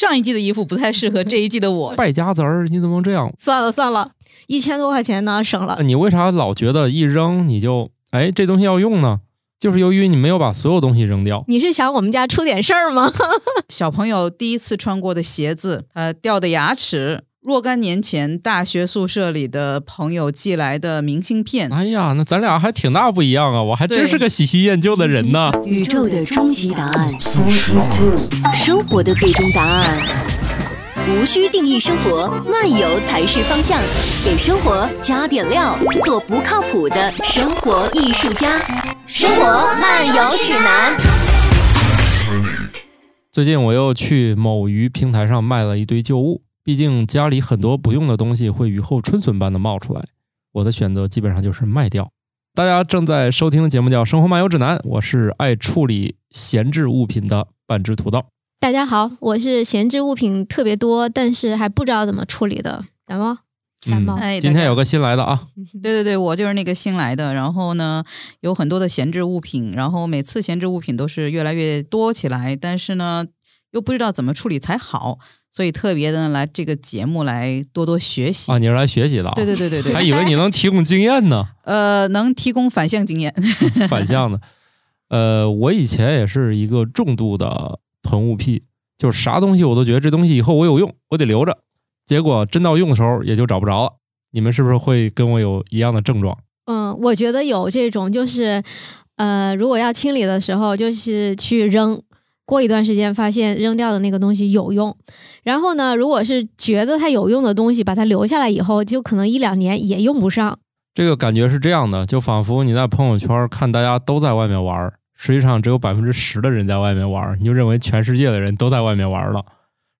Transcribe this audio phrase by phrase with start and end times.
[0.00, 1.94] 上一季的衣服不太适合这一季的我。
[1.96, 3.30] 败家子儿，你怎么能这样？
[3.38, 4.12] 算了算了，
[4.46, 5.80] 一千多块钱呢，省了。
[5.82, 9.20] 你为啥老觉得一扔你就哎这东西要用呢？
[9.58, 11.44] 就是由于你没有把所有东西扔掉。
[11.46, 13.12] 你是想我们家出点事儿吗？
[13.68, 21.72] 小朋友第一次穿过的鞋子，呃，掉的牙齿，若干年前大学宿舍里的朋友寄来的明信片。
[21.72, 23.62] 哎呀，那咱俩还挺大不一样啊！
[23.62, 25.50] 我还真是个喜新厌旧的人呢。
[25.64, 27.10] 宇宙的终极答案，
[28.52, 29.86] 生活的最终答案。
[31.08, 33.80] 无需定义生活，漫游才是方向。
[34.22, 38.60] 给生活加点料，做不靠谱的生活艺术家。
[39.06, 40.94] 生活漫游指南。
[43.32, 50.04] 最近我又去某鱼平台上卖了一堆旧物，毕竟家里很多不用的东西会雨后春笋般的冒出来。
[50.52, 52.12] 我的选择基本上就是卖掉。
[52.54, 58.24] 大家正在收听的节目叫《生活漫游指南》，我是爱处理闲置物品的半只土豆。
[58.60, 63.38] 大家好，我是闲置物品特别多，但是还不知道怎么处理的感冒。
[63.84, 65.48] 感冒，哎，今天有个新来的啊，
[65.82, 67.34] 对对对，我就是那个新来的。
[67.34, 68.04] 然后呢，
[68.42, 73.26] 有很多的闲置物品，然后每次闲置物品都是越来越多起来，但是呢，
[73.72, 75.18] 又不知道怎么处理才好，
[75.52, 78.58] 所以特别的来这个节目来多多学习啊。
[78.58, 79.30] 你是来学习的？
[79.34, 81.48] 对对对对对，还以为你能提供经验呢。
[81.64, 83.34] 呃，能提供反向经验。
[83.88, 84.40] 反向的，
[85.08, 88.62] 呃，我以前也是一个重度的囤物癖，
[88.96, 91.58] 就是啥东西我都觉得这东西以后我有用，我得留着。
[92.06, 93.92] 结果真到用的时候也就找不着了。
[94.32, 96.38] 你们是不是会跟我有一样的症状？
[96.66, 98.62] 嗯，我觉得有这种，就是
[99.16, 102.00] 呃，如果要清理的时候，就是去扔，
[102.50, 104.96] 过一段时间发现扔掉的那个东西有用。
[105.44, 110.58] 然后呢，如果是觉得它有用的东西，把它留下来以后，就可能一两年也用不上。
[110.92, 119.44] 这个感觉是这样的，就仿佛你在朋友圈看大家都在外面玩，实际上只有百分之十的人在外面玩，你就认为全世界的人都在外面玩了。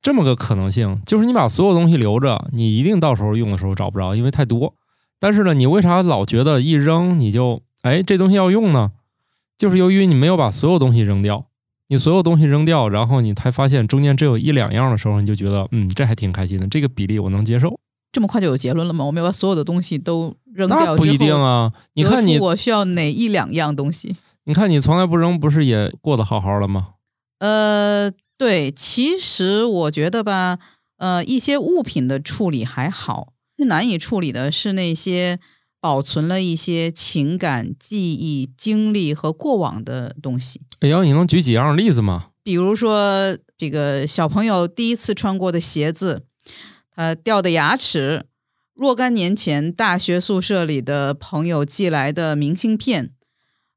[0.03, 4.75] 这么个可能性，就是你把所有东西留着，你一定到时候用的时候找不着，因为太多。
[5.21, 8.91] 但是呢，你为啥老觉得一扔你就哎这东西要用呢？
[9.57, 11.45] 就是由于你没有把所有东西扔掉，
[11.91, 17.79] 你所有东西扔掉，然后你才发现中间只有一两样的时候，你就觉得嗯这还挺开心的，这个比例我能接受。
[18.13, 19.05] 这么快就有结论了吗？
[19.05, 21.73] 我们要把所有的东西都扔掉，那不一定啊。
[21.95, 24.17] 你看你我需要哪一两样东西？
[24.45, 26.95] 你看你从来不扔，不是也过得好好的吗？
[27.41, 28.11] 呃。
[28.41, 30.59] 对，其实我觉得吧，
[30.97, 33.35] 呃，一些物品的处理还好，
[33.67, 35.39] 难以处理的是那些
[35.81, 40.61] 保存了一些情感、记忆、经历和过往的东西。
[40.81, 42.27] 哎呦，你能举几样例子吗？
[42.43, 46.25] 比如说，这个小朋友第一次穿过的鞋子，
[46.95, 48.27] 他掉的牙齿，
[48.75, 53.13] 若干年前大学宿舍里的朋友寄来的明信片。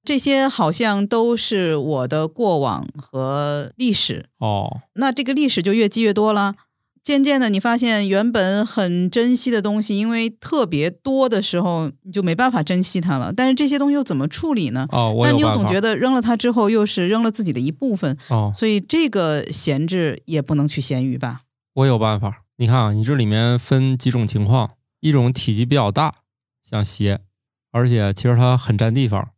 [0.06, 6.56] 这些好像都是我的过往和历史哦，那这个历史就越积越多了。
[7.04, 13.34] 渐渐的，你发现原本很珍惜的东西，因为特别多的时候，你就没办法珍惜它了。
[13.34, 14.88] 但是这些东西又怎么处理呢？
[14.90, 21.42] 哦，但你又总觉得扔了它之后，又是扔了自己的一部分哦，所以这个闲置也不能去闲鱼吧？
[21.74, 22.44] 我有办法。
[22.56, 24.72] 你看啊，你这里面分几种情况：
[25.02, 26.14] 一种体积比较大，
[26.62, 27.20] 像鞋，
[27.72, 29.32] 而且其实它很占地方。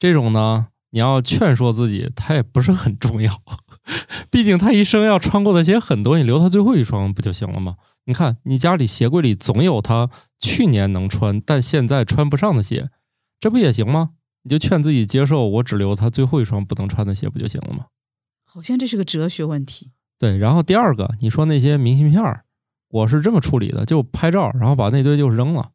[0.00, 3.40] 这种呢，你要劝说自己，它也不是很重要。
[4.30, 7.76] 毕竟他一生要穿过的鞋很多，你留他最后一双不就行了吗？
[8.04, 12.90] 你看，你家里鞋柜里总有他去年能穿但现在穿不上的鞋，
[13.40, 14.10] 这不也行吗？
[14.44, 17.86] 你就劝自己接受，我只留他最后一双不能穿的鞋不就行了吗？
[18.44, 19.92] 好像这是个哲学问题。
[20.18, 22.44] 对，然后第二个，你说那些明信片儿，
[22.88, 25.70] 我是这么处理的，就拍照，然后把那堆就扔了。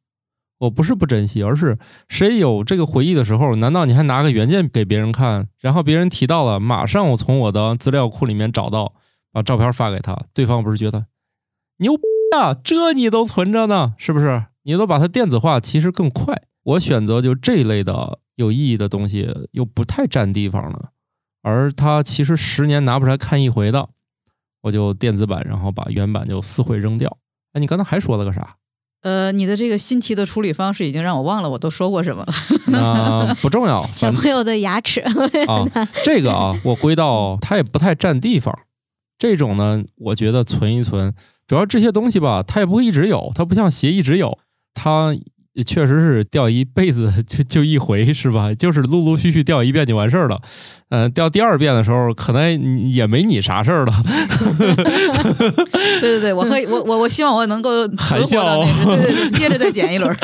[0.59, 8.93] 我不是不珍惜，而是谁有这个回忆的时候，难道你还拿个原件给别人看，然后别人提到了，马上我从我的资料库里面找到，
[9.31, 11.05] 把照片发给他，对方不是觉得
[11.77, 12.03] 牛逼
[12.35, 12.55] 啊？
[12.55, 14.45] 这你都存着呢，是不是？
[14.63, 16.41] 你都把它电子化，其实更快。
[16.63, 20.89] 我选择就这一类的有意义的东西，又不太占地方了，
[21.43, 23.89] 而它其实十年拿不出来看一回的，
[24.63, 27.17] 我就电子版，然后把原版就撕毁扔掉。
[27.53, 28.57] 哎，你刚才还说了个啥？
[29.01, 32.33] 呃，你的这个新奇的处理方式已经让我忘了我都说过什么了。
[32.67, 33.87] 那，不重要。
[33.95, 34.99] 小朋友的牙齿
[35.47, 35.65] 啊，
[36.03, 38.57] 这个啊，我归到它也不太占地方。
[39.17, 41.13] 这种呢，我觉得存一存，
[41.47, 44.37] 主要这些东西吧，它也不会一直有，它不像鞋一直有，
[44.73, 45.15] 它。
[45.63, 48.53] 确实是掉一辈子就就一回是吧？
[48.53, 50.41] 就是陆陆续续掉一遍就完事儿了。
[50.89, 53.93] 嗯，掉第二遍的时候可能也没你啥事儿了。
[55.99, 60.15] 对对对，我 和我我我希望我能够含笑， 对对对，接着再捡一轮。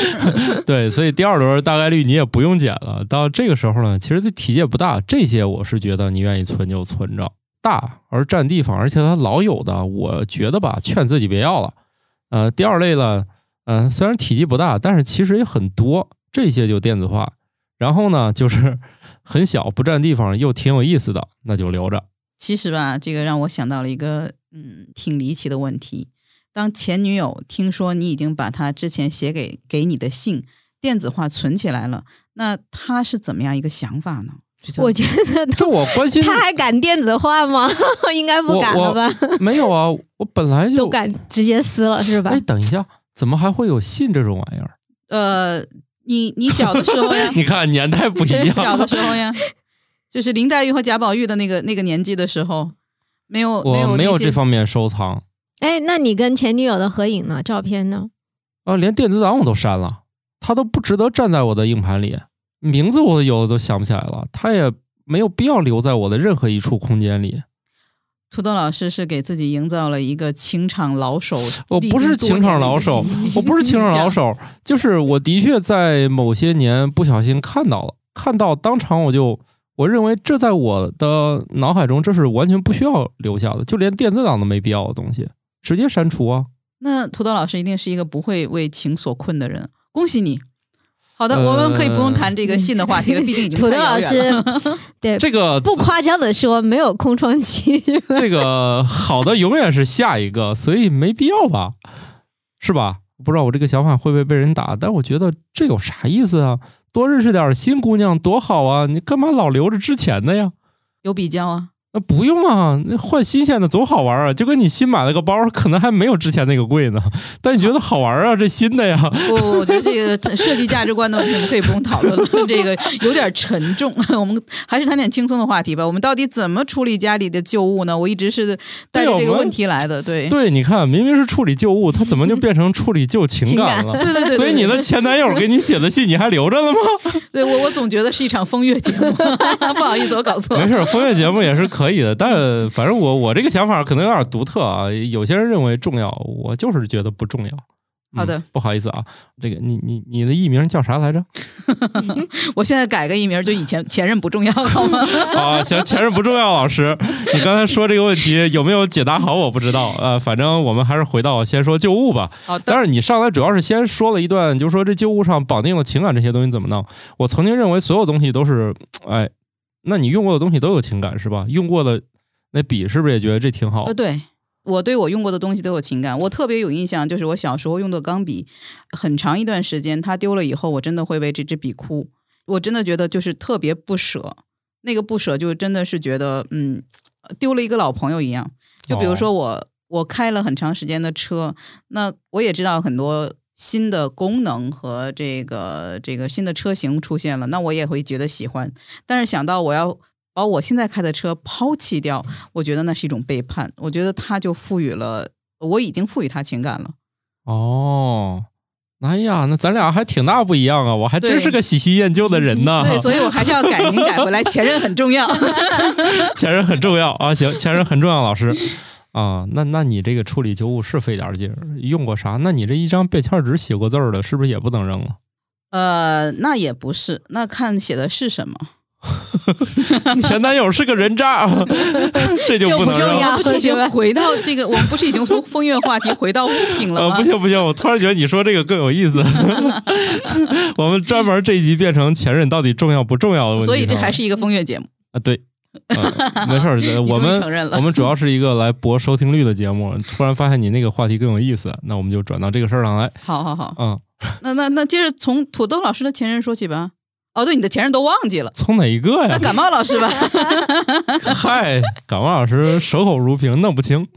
[0.66, 3.04] 对，所以第二轮大概率你也不用捡了。
[3.08, 5.00] 到这个时候呢，其实这体积也不大。
[5.00, 7.30] 这些我是觉得你愿意存就存着。
[7.62, 11.74] 大而占地方，而且它老有的，我觉得吧，劝自己别要了。
[12.30, 13.24] 呃，第二类呢，
[13.64, 17.34] 嗯、虽然体积不大，但是其实也很多，这些就电子化。
[17.78, 18.78] 然后呢，就是
[19.22, 22.04] 很小，不占地方，又挺有意思的，那就留着。
[22.38, 26.08] 其实吧，这个让我想到了一个嗯挺离奇的问题。
[26.52, 30.42] 当前女友听说你已经把她之前写给给你的信
[30.80, 32.04] 电子化存起来了，
[32.34, 34.32] 那她是怎么样一个想法呢？
[34.76, 35.02] 我觉
[35.32, 37.66] 得这我关心他还敢电子化吗？
[38.14, 39.08] 应该不敢了吧？
[39.40, 42.40] 没有啊，我本来就都敢直接撕了是吧哎，？
[42.40, 42.84] 等一下，
[43.14, 44.78] 怎么还会有信这种玩意儿？
[45.08, 45.60] 呃，
[46.06, 49.32] 你你小的时候呀， 你看年代不一样， 小的时候呀，
[50.10, 52.72] 就是林黛玉和贾宝玉的那个那个年纪的时候，
[53.26, 55.22] 没有没我没有这方面收藏
[55.60, 57.42] 哎，那你跟前女友的合影呢？
[57.42, 58.10] 照片呢？
[58.64, 60.04] 啊，连电子档我都删了，
[60.40, 62.16] 它都不值得站在我的硬盘里，
[62.60, 64.72] 名字我有的都想不起来了，它也
[65.04, 67.42] 没有必要留在我的任何一处空间里。
[68.30, 71.36] 土豆老师是给自己营造了一个情场老手，
[71.68, 73.04] 我不是情场老手，
[73.34, 74.36] 我不是情场老手。
[74.64, 79.40] 就是我的确在某些年不小心看到了，看到当场我就
[79.76, 85.28] 我认为这在我的脑海中这是完全不需要留下的，就连电子档都没必要的东西，
[85.60, 86.46] 直接删除啊。
[86.78, 90.40] 那土豆老师一定是一个不会为情所困的人，恭喜你。
[91.20, 94.32] 好的，呃我们可以不用谈这个信的话题了，毕竟已经土豆老师，
[94.98, 97.78] 对，这个不夸张的说，没有空窗期。
[98.16, 101.72] 这个好的永远是下一个，所以没必要吧，
[102.58, 103.00] 是吧？
[103.22, 106.58] 不知道我这个想法会不会被人打，但我觉得这有啥意思啊？
[106.90, 108.86] 多认识点新姑娘多好啊！
[108.86, 110.52] 你干嘛老留着之前的呀？
[111.02, 111.68] 有比较啊。
[111.92, 114.32] 那不用啊，那换新鲜的总好玩啊！
[114.32, 117.02] 就跟你新买了个包，可能还没有之前那个贵呢，
[117.42, 118.36] 但你觉得好玩啊？
[118.36, 118.96] 这新的呀，
[119.26, 123.92] 不，我觉得这个设计价值观的问题，我们可以不用讨论了，这个有点沉重。
[124.16, 125.84] 我们还是谈点轻松的话题吧。
[125.84, 127.98] 我们到底怎么处理家里的旧物呢？
[127.98, 128.56] 我一直是
[128.92, 130.00] 带着这个问题来的。
[130.00, 133.94] 对，对，你看，明明是处理旧物，它怎么就变成处理旧情感了？
[133.94, 136.78] 对对对对所以你的前男友给你写的信，你还留着了吗？
[137.32, 139.12] 对我我总觉得是一场风月节目，
[139.74, 140.64] 不好意思，我搞错了。
[140.64, 144.90] 没事，风月节目也是可以的，但反正我我这个想法可能有点独特啊。
[144.90, 147.50] 有些人认为重要，我就是觉得不重要。
[148.14, 149.04] 好的嗯不好意思啊，
[149.40, 151.24] 这个你你你的艺名叫啥来着？
[152.56, 154.98] 我现在改个艺名，就以前前任不重要，好吗？
[155.36, 156.98] 啊，行，前任不重要， 老师，
[157.32, 159.36] 你刚才说这个问题有没有解答好？
[159.36, 162.28] 我不知道， 呃，反正我们还是回到先说旧物吧。
[162.46, 166.84] 好的，但是你上来主要是先说了一段，就是说这旧物上绑定了情感这些东西怎么弄？
[167.16, 168.74] 我曾经认为所有东西都是，
[169.08, 169.30] 哎，
[169.82, 171.46] 那你用过的东西都有情感是吧？
[171.48, 172.02] 用过的
[172.52, 173.94] 那笔是不是也觉得这挺好呃，？
[173.94, 174.20] 对
[174.64, 178.46] 我对我用过的东西都有情感，我特别有印象，就是我小时候用的钢笔，
[178.96, 182.10] 很长一段时间它丢了以后，我真的会为这支笔哭，
[182.46, 184.36] 我真的觉得就是特别不舍，
[184.82, 186.82] 那个不舍就真的是觉得嗯，
[187.38, 188.50] 丢了一个老朋友一样。
[188.86, 191.54] 就比如说我、我开了很长时间的车，
[191.88, 193.32] 那我也知道很多。
[193.60, 198.72] 新的功能和这个这个新的车型出现了，那我也会觉得喜欢。
[199.04, 199.98] 但是想到我要
[200.32, 202.24] 把我现在开的车抛弃掉，
[202.54, 203.70] 我觉得那是一种背叛。
[203.76, 205.28] 我觉得他就赋予了，
[205.58, 206.92] 我已经赋予他情感了。
[207.44, 208.44] 哦，
[209.00, 210.94] 哎呀，那咱俩还挺大不一样啊！
[210.96, 212.82] 我还真是个喜新厌旧的人呢。
[212.88, 215.26] 对，所以我还是要改名改回来，前任很重要。
[216.34, 218.56] 前任很重要啊，行，前任很重要，老师
[219.12, 222.38] 啊，那那你这个处理旧物是费点劲儿，用过啥？
[222.40, 225.16] 那你这一张便签纸写过字儿的，是不是也不能扔了？
[225.70, 228.54] 呃，那也不是，那看写的是什么。
[230.20, 231.48] 前男友是个人渣，
[232.46, 233.14] 这就不能扔了。
[233.14, 239.24] 就不重要我们不是已经回到这个，我们不是已经从风月话题回到物品了吗呃，不行不行，我突然觉得你说这个更有意思。
[240.76, 244.86] 我们专门这一集变成前任到底重要不重要的问题，所以这还是一个风月节目。
[245.12, 245.40] 啊对，
[245.88, 246.02] 呃
[246.48, 247.40] 没事儿，呃我们
[247.72, 249.96] 我们主要是一个来博收听率的节目。
[250.06, 253.10] 突然发现你那个话题更有意思，那我们就转到这个事儿上来。
[253.22, 254.00] 好好好，嗯，
[254.42, 256.90] 那那那接着从土豆老师的前任说起吧。
[257.34, 258.50] 哦，对，你的前任都忘记了。
[258.56, 259.38] 从哪一个呀那？
[259.38, 260.10] 感冒老师吧，
[261.36, 264.08] 嗨，感冒老师守口如瓶，弄不清。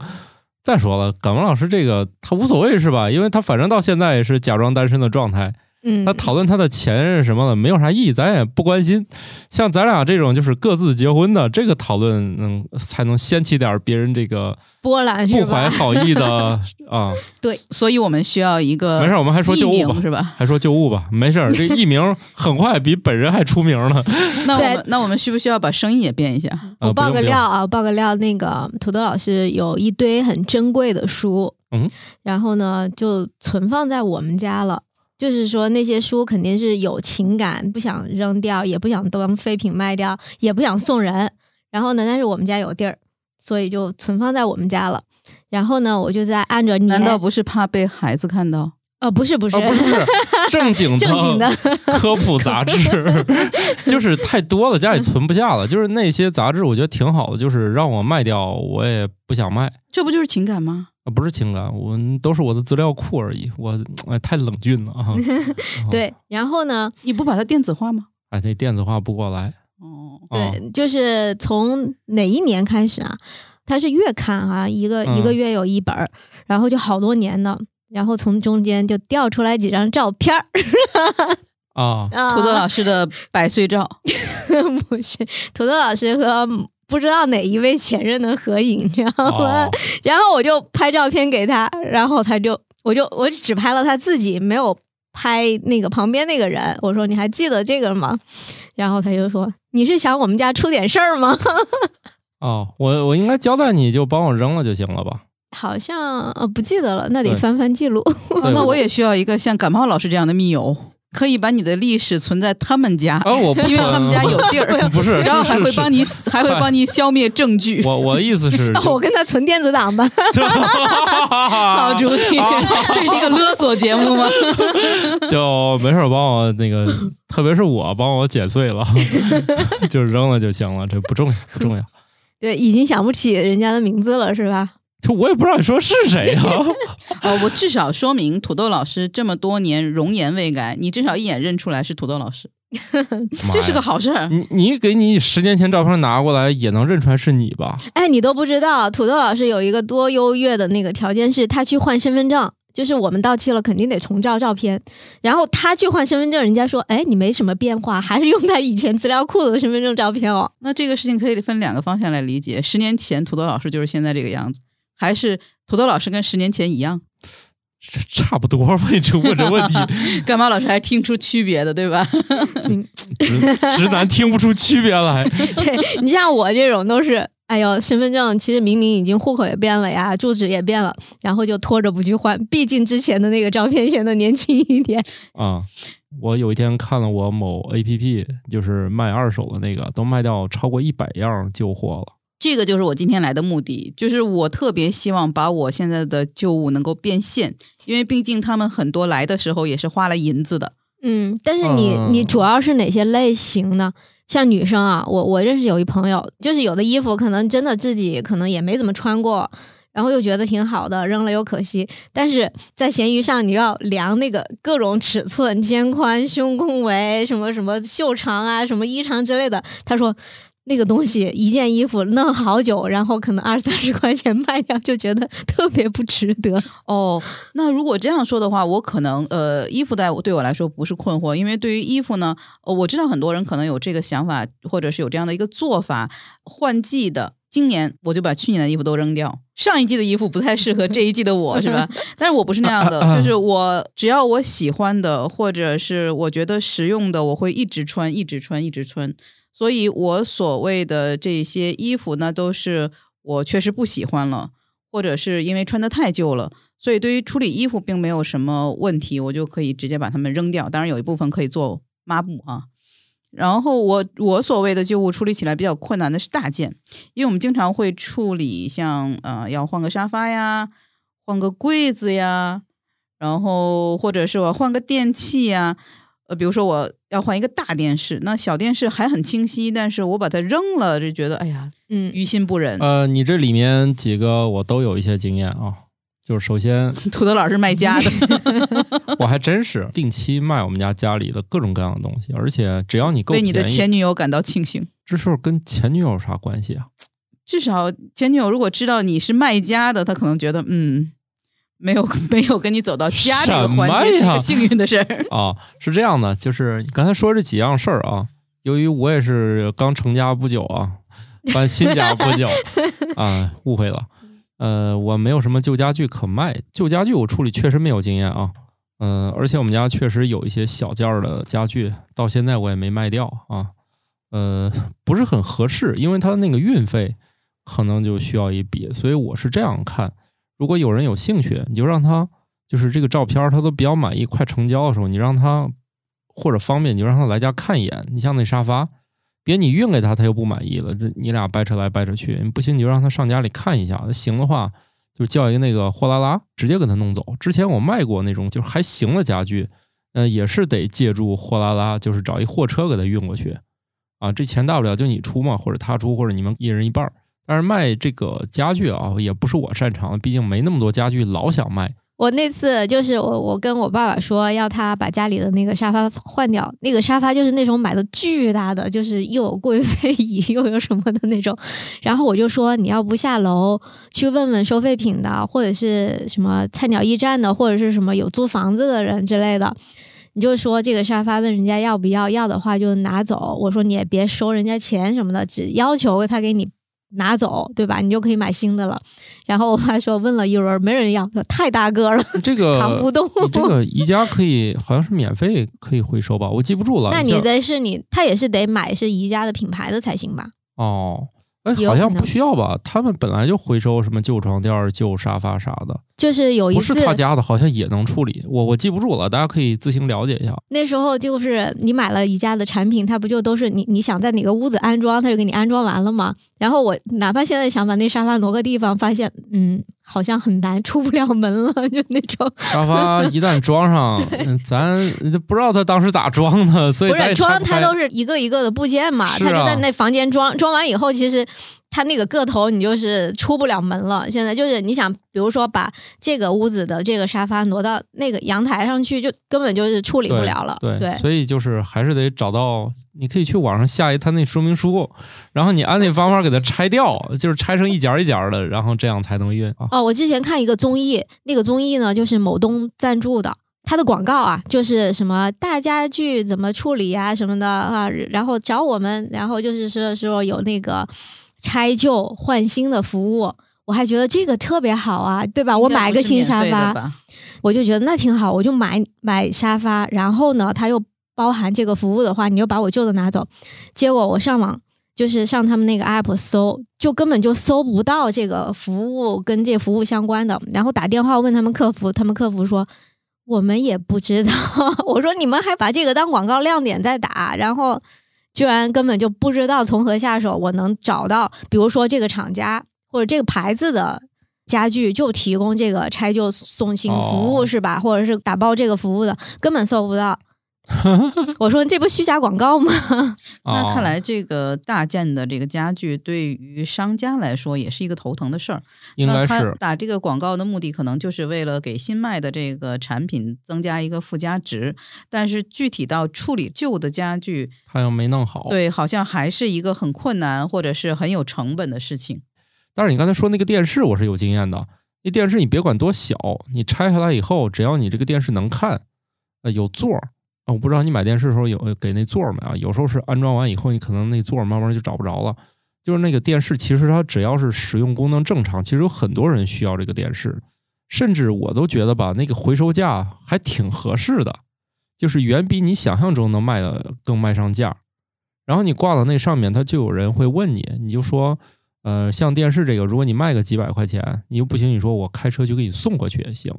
[0.64, 3.08] 再说了，感冒老师这个他无所谓是吧？
[3.08, 5.54] 因为他反正到现在也是假装单身的状态，
[5.84, 9.06] 嗯他，讨论他的前任什么的没有啥意义，咱也不关心。
[9.50, 15.44] 像咱俩这种就是各自结婚的，这个讨论嗯才能掀起点别人这个波澜不？
[15.44, 16.58] 怀好意的
[16.90, 17.12] 啊。
[17.40, 20.34] 对，所以我们需要一个没事，我们还说旧物吧，是吧？
[20.36, 21.52] 还说旧物吧，没事。
[21.54, 24.02] 这艺名很快比本人还出名了。
[24.46, 26.48] 那我们那我们需不需要把声音也变一下？
[26.80, 31.90] 呃我爆个料啊，我爆个料，那个土豆老师有一堆很珍贵的书，嗯，
[32.22, 34.82] 然后呢就存放在我们家了。
[35.16, 41.30] 就是说那些书肯定是有情感，不想扔掉，也不想当废品卖掉，也不想送人。
[41.70, 42.98] 然后呢，但是我们家有地儿，
[43.40, 45.02] 所以就存放在我们家了。
[45.50, 48.72] 然后呢，我就在按着你，难道不是怕被孩子看到？
[49.00, 49.84] 呃，不是不是，啊，不是
[50.50, 51.50] 正经正经的
[51.98, 52.74] 科普杂志，
[53.84, 55.68] 就是太多了，家里存不下了。
[55.68, 59.70] 就是那些杂志，我觉得挺好的，就是让我卖掉，我也不想卖。
[59.92, 60.88] 这不就是情感吗？
[61.04, 63.50] 啊，不是情感，我都是我的资料库而已。
[63.58, 65.14] 我哎，太冷峻了啊！
[65.90, 68.06] 对，然后呢，你不把它电子化吗？
[68.30, 69.54] 哎，那电子化不过来。
[69.80, 73.16] 哦，啊对，就是从哪一年开始啊？
[73.66, 76.10] 它是月刊啊，一个、嗯一个月有一本儿，
[76.46, 77.58] 然后就好多年呢。
[77.90, 80.44] 然后从中间就调出来几张照片儿，
[81.74, 83.88] 啊， 啊土豆老师的百岁照，
[84.88, 85.18] 不是
[85.52, 86.44] 土豆老师和
[86.86, 89.66] 不知道哪一位前任的合影，你知道吗？
[89.66, 89.70] 哦
[90.02, 94.76] 然后我就拍照片给他，然后他就我就我只拍了他自己，没有
[95.12, 96.76] 拍那个旁边那个人。
[96.82, 98.18] 我说你还记得这个吗？
[98.74, 101.38] 然后他就说你是想我们家出点事儿吗？
[102.40, 105.22] 哦，我我应该交代你就帮我扔了就行了吧？
[105.56, 108.02] 好像呃不记得了，那得翻翻记录。
[108.52, 110.76] 那我也需要一个像感冒老师这样的密友，
[111.14, 117.82] 可以把你的历史存在他们家，啊，我不 因为他们家有地儿， 不是，然后还会帮你，还会帮你消灭证据。
[117.86, 120.10] 我我的意思是，那我跟他存电子档吧。
[121.30, 122.18] 好好主意，
[122.92, 124.28] 这是一个勒索节目吗？
[125.30, 126.86] 就没事儿帮我那个，
[127.28, 128.84] 特别是我帮我剪碎了，
[129.88, 131.82] 就扔了就行了，这不重要不重要。
[132.40, 134.68] 对，已经想不起人家的名字了，是吧？
[135.04, 136.42] 就我也不知道你说是谁啊？
[137.22, 142.48] 哦，我至少说明土豆老师这么多年容颜未改，你至少一眼认出来是土豆老师，
[143.52, 144.28] 这是个好事儿。
[144.28, 147.76] 你你给你十年前照片拿过来，也能认出来是你吧？
[147.92, 154.80] 哎，你都不知道，土豆老师有一个多优越的那个条件是，他去换身份证，就是我们到期了肯定得重照照片，
[155.20, 160.50] 然后他去换身份证，人家说，哎，你没什么变化，还是用他以前资料库的身份证照片哦。
[160.60, 164.60] 那这个事情可以分两个方向来理解：十年前土豆老师就是现在这个样子，
[164.96, 167.00] 还是土豆老师跟十年前一样？
[168.08, 168.80] 差不多吧？
[168.90, 169.74] 你这问这问题，
[170.24, 172.02] 干嘛老师还听出区别的，对吧？
[173.18, 175.22] 直直男听不出区别来。
[175.28, 185.04] 对你像我这种都是，哎呦，身份证其实明明已经户口也变了呀，住址也变了，然后就拖着不去换，毕竟之前的那个照片显得年轻一点。
[185.34, 185.60] 啊、
[186.22, 192.14] 我有一天看了我某 A P P，就是卖二手的那个，都卖掉超过一百样旧货了。
[192.44, 197.54] 这个就是我今天来的目的，就是我特别希望把我现在的旧物能够变现，
[197.86, 200.74] 因为毕竟他们很多来的时候也是花了银子的。
[201.02, 203.94] 嗯，但是你、嗯你主要是哪些类型呢？
[204.28, 209.50] 像女生啊，我我认识有一朋友，就是有的衣服可能真的自己可能也没怎么穿过，
[209.94, 211.88] 然后又觉得挺好的，扔了又可惜。
[212.12, 220.14] 但是在闲鱼上你要量那个各种尺寸、肩宽、胸宫围、什么什么袖长啊、什么衣长之类的，他说。
[220.66, 226.62] 那个东西 一件衣服弄好久，然后可能二三十块钱卖掉，就觉得特别不值得。
[226.86, 227.22] 哦，
[227.54, 236.10] 那如果这样说的话，我可能呃，衣服带我对我来说不是困惑，因为对于衣服呢，呃，我知道很多人可能有这个想法，或者是有这样的一个做法，
[236.44, 237.34] 换季的。
[237.50, 241.88] 今年我就把去年的衣服都扔掉，上一季的衣服不太适合这一季的我，是吧？
[242.18, 249.14] 但是我不是那样的，就是我只要我喜欢的，或者是我觉得实用的，我会一直穿，一直穿，一直穿。
[249.54, 252.90] 所以我所谓的这些衣服呢，都是
[253.22, 254.50] 我确实不喜欢了，
[254.90, 260.68] 或者是因为穿的太旧了，所以对于处理衣服并没有什么问题，我就可以直接把它们扔掉。
[260.68, 262.64] 当然有一部分可以做抹布啊。
[263.30, 266.76] 然后我我所谓的旧物处理起来比较困难的是大件，
[267.14, 270.68] 因为我们经常会处理像呃要换个沙发呀，
[271.26, 272.62] 换个柜子呀，
[273.18, 275.76] 然后或者是我换个电器呀，
[276.28, 282.78] 呃，比如说我要换一个大电视，那小电视还很清晰，但是我把它扔了，就觉得哎呀嗯，于心不忍。
[282.80, 285.74] 呃，你这里面几个我都有一些经验啊。
[286.26, 288.10] 就是首先， 土豆老师卖家的，
[289.20, 294.88] 我还真是定期卖我们家家里的各种各样的东西，而且只要你够为你的前女友感到庆幸。
[295.04, 296.86] 这事儿跟前女友有啥关系啊？
[297.44, 301.12] 至少前女友如果知道你是卖家的，她可能觉得嗯，
[301.84, 305.04] 没有 没有跟你走到家这个环节幸运的事儿。
[305.30, 308.28] 啊，是这样的，就是你刚才说这几样事儿啊，
[308.62, 310.92] 由于我也是刚成家不久啊，
[311.52, 312.48] 搬新家不久
[313.16, 314.06] 啊，误会了。
[314.56, 318.52] 呃，我没有什么旧家具可卖，旧家具我处理确实没有经验啊。
[319.00, 323.66] 嗯、而且我们家确实有一些小件儿的家具，到现在我也没卖掉啊。
[324.30, 324.72] 呃，
[325.04, 327.16] 不是很合适，因为它那个运费
[327.64, 330.12] 可能就需要一笔，所以我是这样看：
[330.56, 332.28] 如果有人有兴趣，你就让他
[332.68, 335.68] 就是这个照片他都比较满意，快成交的时候，你让他
[336.28, 338.06] 或者方便，你就让他来家看一眼。
[338.10, 338.88] 你像那沙发，
[339.42, 344.72] 别你运给他，他又不满意了，这你俩掰扯来掰扯去，不行你就让他上家里看一下，行的话
[345.12, 347.34] 就叫一个那个货拉拉直接给他弄走。
[347.38, 349.68] 之前我卖过那种就是还行的家具，
[350.12, 353.58] 呃，也是得借助货拉拉，就是找一货车给他运过去。
[354.20, 357.12] 啊，这钱大不了就你出嘛，或者他出，或者你们一人一半儿。
[357.46, 361.94] 但是卖这个家具啊，也不是我擅长，毕竟没那么多家具，老想卖。
[362.16, 371.58] 我那次就是我，我跟我爸爸说要他把家里的那个沙发换掉，那个沙发就是那种买的巨大的，就是又有贵妃椅 又有什么的那种。
[372.02, 373.78] 然后我就说你要不下楼
[374.12, 379.76] 去问问收废品的，或者是什么菜鸟驿站的，或者是什么有租房子的人之类的，
[380.34, 383.58] 你就说这个沙发问人家要不要，要的话就拿走。
[383.60, 386.68] 我说你也别收人家钱什么的，只要求他给你。
[387.16, 388.00] 拿走，对吧？
[388.00, 389.00] 你就可以买新的了。
[389.46, 393.28] 然后我爸说问了一轮，没人要，太大个了，这个扛不动。
[393.52, 396.50] 这个宜家可以，好像是免费可以回收吧？
[396.50, 397.10] 我记不住了。
[397.10, 400.46] 那你得是你，他也是得买是宜家的品牌的才行吧？
[400.76, 401.28] 哦。
[401.64, 402.78] 哎，好像不需要吧？
[402.84, 408.44] 他们本来就回收什么旧床垫、旧沙发啥的，就是有一次不是他家的，好像也能处理。
[408.48, 410.54] 我我记不住了，大家可以自行了解一下。
[410.68, 416.34] 那时候就是你买了宜家的产品，它不就都是你你想在哪个屋子安装，他就给你安装完了吗？
[416.58, 419.82] 然后我哪怕现在想把那沙发挪个地方，发现嗯。
[420.06, 424.22] 好像很难出不了门了，就那种沙发一旦装上，
[424.62, 424.98] 咱
[425.48, 431.46] 不知道他当时咋装的，所以不是装它都是一个一个的部件嘛，他就在那房间装，装完以后其实。
[431.94, 434.28] 它那个个头，你就是出不了门了。
[434.28, 435.88] 现在就是你想，比如说把
[436.20, 440.76] 这个屋子的这个沙发挪到那个阳台上去，就根本就是处理不了了。
[440.80, 445.08] 对，所以就是还是得找到，你可以去网上下一他那说明书，
[445.52, 449.86] 然后你按那方法给它拆掉，就是拆成一节一节的，然后这样才能运啊。
[449.92, 461.06] 哦，我之前看一个综艺，那个综艺呢就是某东赞助的，它的广告啊就是什么大家具怎么处理啊什么的啊，然后找我们，然后就是说说有那个。
[461.64, 463.50] 拆旧换新的服务，
[463.86, 465.78] 我还觉得这个特别好啊，对吧？
[465.78, 467.10] 我买个新沙发，
[467.62, 470.06] 我就觉得那挺好，我就买买沙发。
[470.10, 471.02] 然后呢，它又
[471.34, 473.46] 包含这个服务的话，你就把我旧的拿走。
[473.94, 474.78] 结果我上网
[475.16, 480.60] 就是上他们那个 app 搜，就根本就搜不到这个服务跟这服务相关的。
[480.74, 482.86] 然后打电话问他们客服，他们客服说
[483.46, 484.52] 我们也不知道。
[485.08, 488.02] 我说你们还把这个当广告亮点在打，然后。
[488.54, 494.22] 居然根本就不知道从何下手，我能找到，比如说这个厂家或者这个牌子的
[494.64, 498.00] 家具就提供这个拆旧送新服务是吧？
[498.00, 500.38] 或者是打包这个服务的，根本搜不到。
[501.60, 502.92] 我说这不虚假广告吗？
[503.64, 508.82] 那看来这个大件的这个家具对于商家来说也是一个头疼的事儿。
[509.16, 514.94] 应该是打这个广告的目的，可能就是为了给新卖的这个产品增加一个附加值。
[515.30, 522.42] 但是具体到处理旧的家具，他又没弄好，对，好像还是一个很困难或者是很有成本的事情。
[522.94, 524.86] 但是你刚才说那个电视，我是有经验的。
[525.22, 526.36] 那电视你别管多小，
[526.74, 529.00] 你拆下来以后，只要你这个电视能看，
[529.62, 530.28] 呃，有座儿。
[530.64, 532.74] 啊，我不知道你买电视的时候有给那座没啊？
[532.76, 535.56] 有时候是安装完以后，你可能那座慢慢就找不着了。
[536.02, 540.62] 就是那个电视，其实它只要是使用功能正常，其实有很多人需要这个电视。
[541.08, 544.60] 甚至我都觉得吧，那个回收价还挺合适的，
[545.16, 547.96] 就是远比你想象中能卖的更卖上价。
[548.66, 551.58] 然后你挂到那上面，他就有人会问你，你就说，
[552.02, 556.74] 呃，像电视这个，如果你卖个几百块钱，你又不行，你说我开车就给你送过去也行。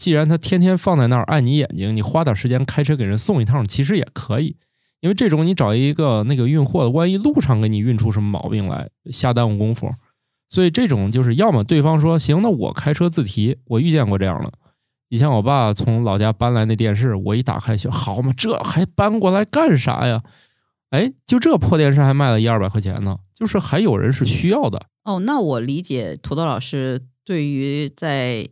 [0.00, 4.56] 既然他天天放在那儿碍你眼睛，你花点时间开车给人送一趟，其实也可以。
[5.00, 9.92] 因为这种你找一个那个运货的，万一路上给你运出什么毛病来，瞎耽误功夫。
[10.48, 13.58] 所以这种就是要么对方说行，那我开车自提。
[13.66, 14.50] 我遇见过这样的，
[15.10, 20.22] 以前我爸从老家搬来那电视，我一打开就好嘛，这还搬过来干啥呀？
[20.88, 24.86] 哎，就这破电视还卖了一二百块钱呢，就是还有人是需要的。
[25.04, 28.48] 哦，那我理解土豆老师对于在。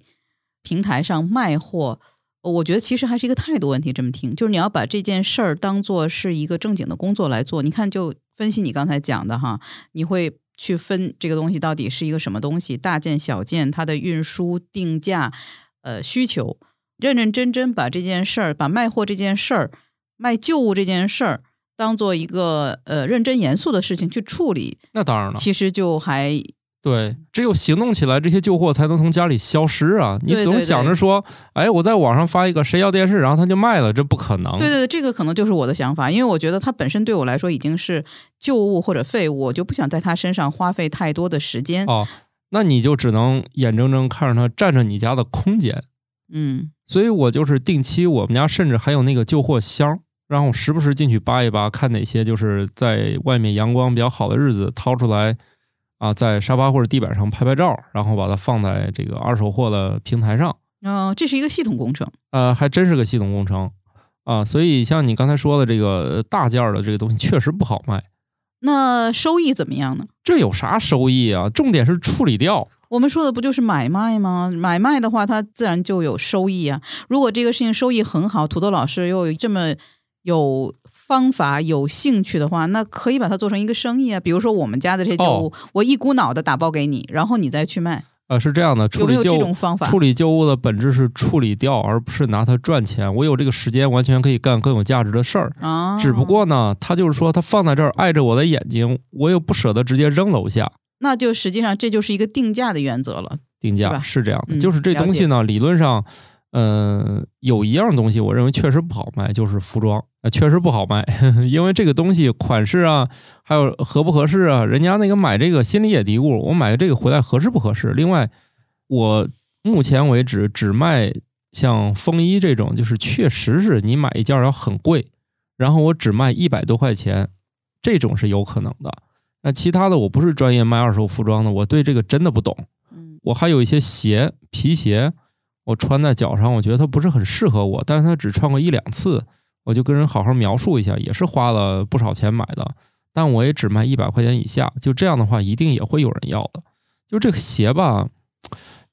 [0.69, 1.99] 平台上卖货，
[2.43, 3.91] 我觉得其实还是一个态度问题。
[3.91, 7.63] 这么听，就是你要把这件事儿当做是一个正经的工作来做。
[7.63, 9.59] 你看，就分析你刚才讲的哈，
[9.93, 15.33] 你会去分这个东西到底是一个什么东西，大件、小件，它的运输、定价、
[15.81, 16.59] 呃需求，
[16.99, 19.71] 认认真真把这件事儿，把卖货这件事儿、
[20.19, 21.43] 卖旧物这件事儿，
[21.79, 24.77] 当做一个呃认真严肃的事情去处理。
[24.93, 26.39] 那当然了，其实就还。
[26.81, 30.17] 对，只有行动起来，这些旧货才能从家里消失啊！
[30.23, 34.59] 你总想着说，哎，我在网上发一个谁要电视，然后他就卖了，这不可能。
[34.61, 38.05] 对对对，这个可能就是我的想法，因为我觉得它本身对我来说已经是
[38.38, 41.85] 旧物或者废物，我就不想在它身上花费太多的时间。
[41.87, 42.07] 哦，
[42.51, 45.83] 那你就只能眼睁睁看着它占着你家的空间。
[46.33, 55.37] 嗯，所以我就是定期，我们家甚至还有那个旧货箱，然后时不时进去扒一扒，看哪些就是在外面阳光比较好的日子掏出来
[55.99, 60.57] 啊，在沙发或者地板上拍拍照，然后把它放在这个二手货的平台上。
[60.83, 62.11] 哦，这是一个系统工程。
[62.31, 63.71] 呃，还真是个系统工程
[64.25, 64.45] 啊。
[64.45, 68.05] 所以像你刚才说的这个大件儿的这个东西，确实不好卖。
[68.63, 70.07] 那收益怎么样呢？
[70.25, 71.49] 这有啥收益啊？
[71.49, 72.69] 重点是处理掉。
[72.91, 74.51] 我们说的不就是买卖吗？
[74.51, 76.81] 买卖的话，它自然就有收益啊。
[77.09, 79.75] 如果这个事情收益很好，土豆老师又有这么
[80.23, 80.75] 有
[81.09, 84.21] 方法、有兴趣的话，那可以把它做成一个生意啊。
[84.21, 88.05] 比如说我们家的这些旧物，我一股脑的打包给你，然后你再去卖。
[88.29, 89.55] 呃，是这样的，处理旧？
[89.87, 93.12] 处理旧物的本质是处理掉，而不是拿它赚钱。
[93.14, 95.51] 我有这个时间，完全可以干更有价值的事儿。
[95.62, 100.71] 啊，只不过呢，它就是说，它放在这儿碍着我的眼睛，我又不舍得直接扔楼下。
[100.99, 103.38] 那就实际上这就是一个定价的原则了。
[103.59, 106.05] 定价是这样的，嗯就是这东西呢，理论上，
[106.51, 111.05] 呃，有一样东西我认为确实不好卖，就是服装，呃、确实不好卖，
[111.51, 113.09] 因为这个东西款式啊，
[113.43, 117.89] 还有合不合适啊，人家那个买这个心里也嘀咕，我买这个回来合适不合适？
[117.89, 118.31] 另外，
[118.87, 119.29] 我
[119.63, 121.13] 目前为止只卖
[121.53, 125.09] 像风衣这种，就是确实是你买一件要很贵，
[125.57, 127.29] 然后我只卖一百多块钱，
[127.83, 128.91] 这种是有可能的。
[129.43, 132.57] 那其他的我不是专业卖二手服装的，我对这个真的不懂。
[132.91, 135.13] 嗯我还有一些鞋，皮鞋，
[135.69, 139.23] 我穿在脚上，我觉得它不是很适合我，但是它只穿过一两次，
[139.65, 142.75] 我就跟人好好描述一下，也是花了不少钱买的，
[143.13, 146.63] 但我也只卖一百块钱以下，就这样的话，一定也会有人要的。
[147.07, 148.09] 就这个鞋吧，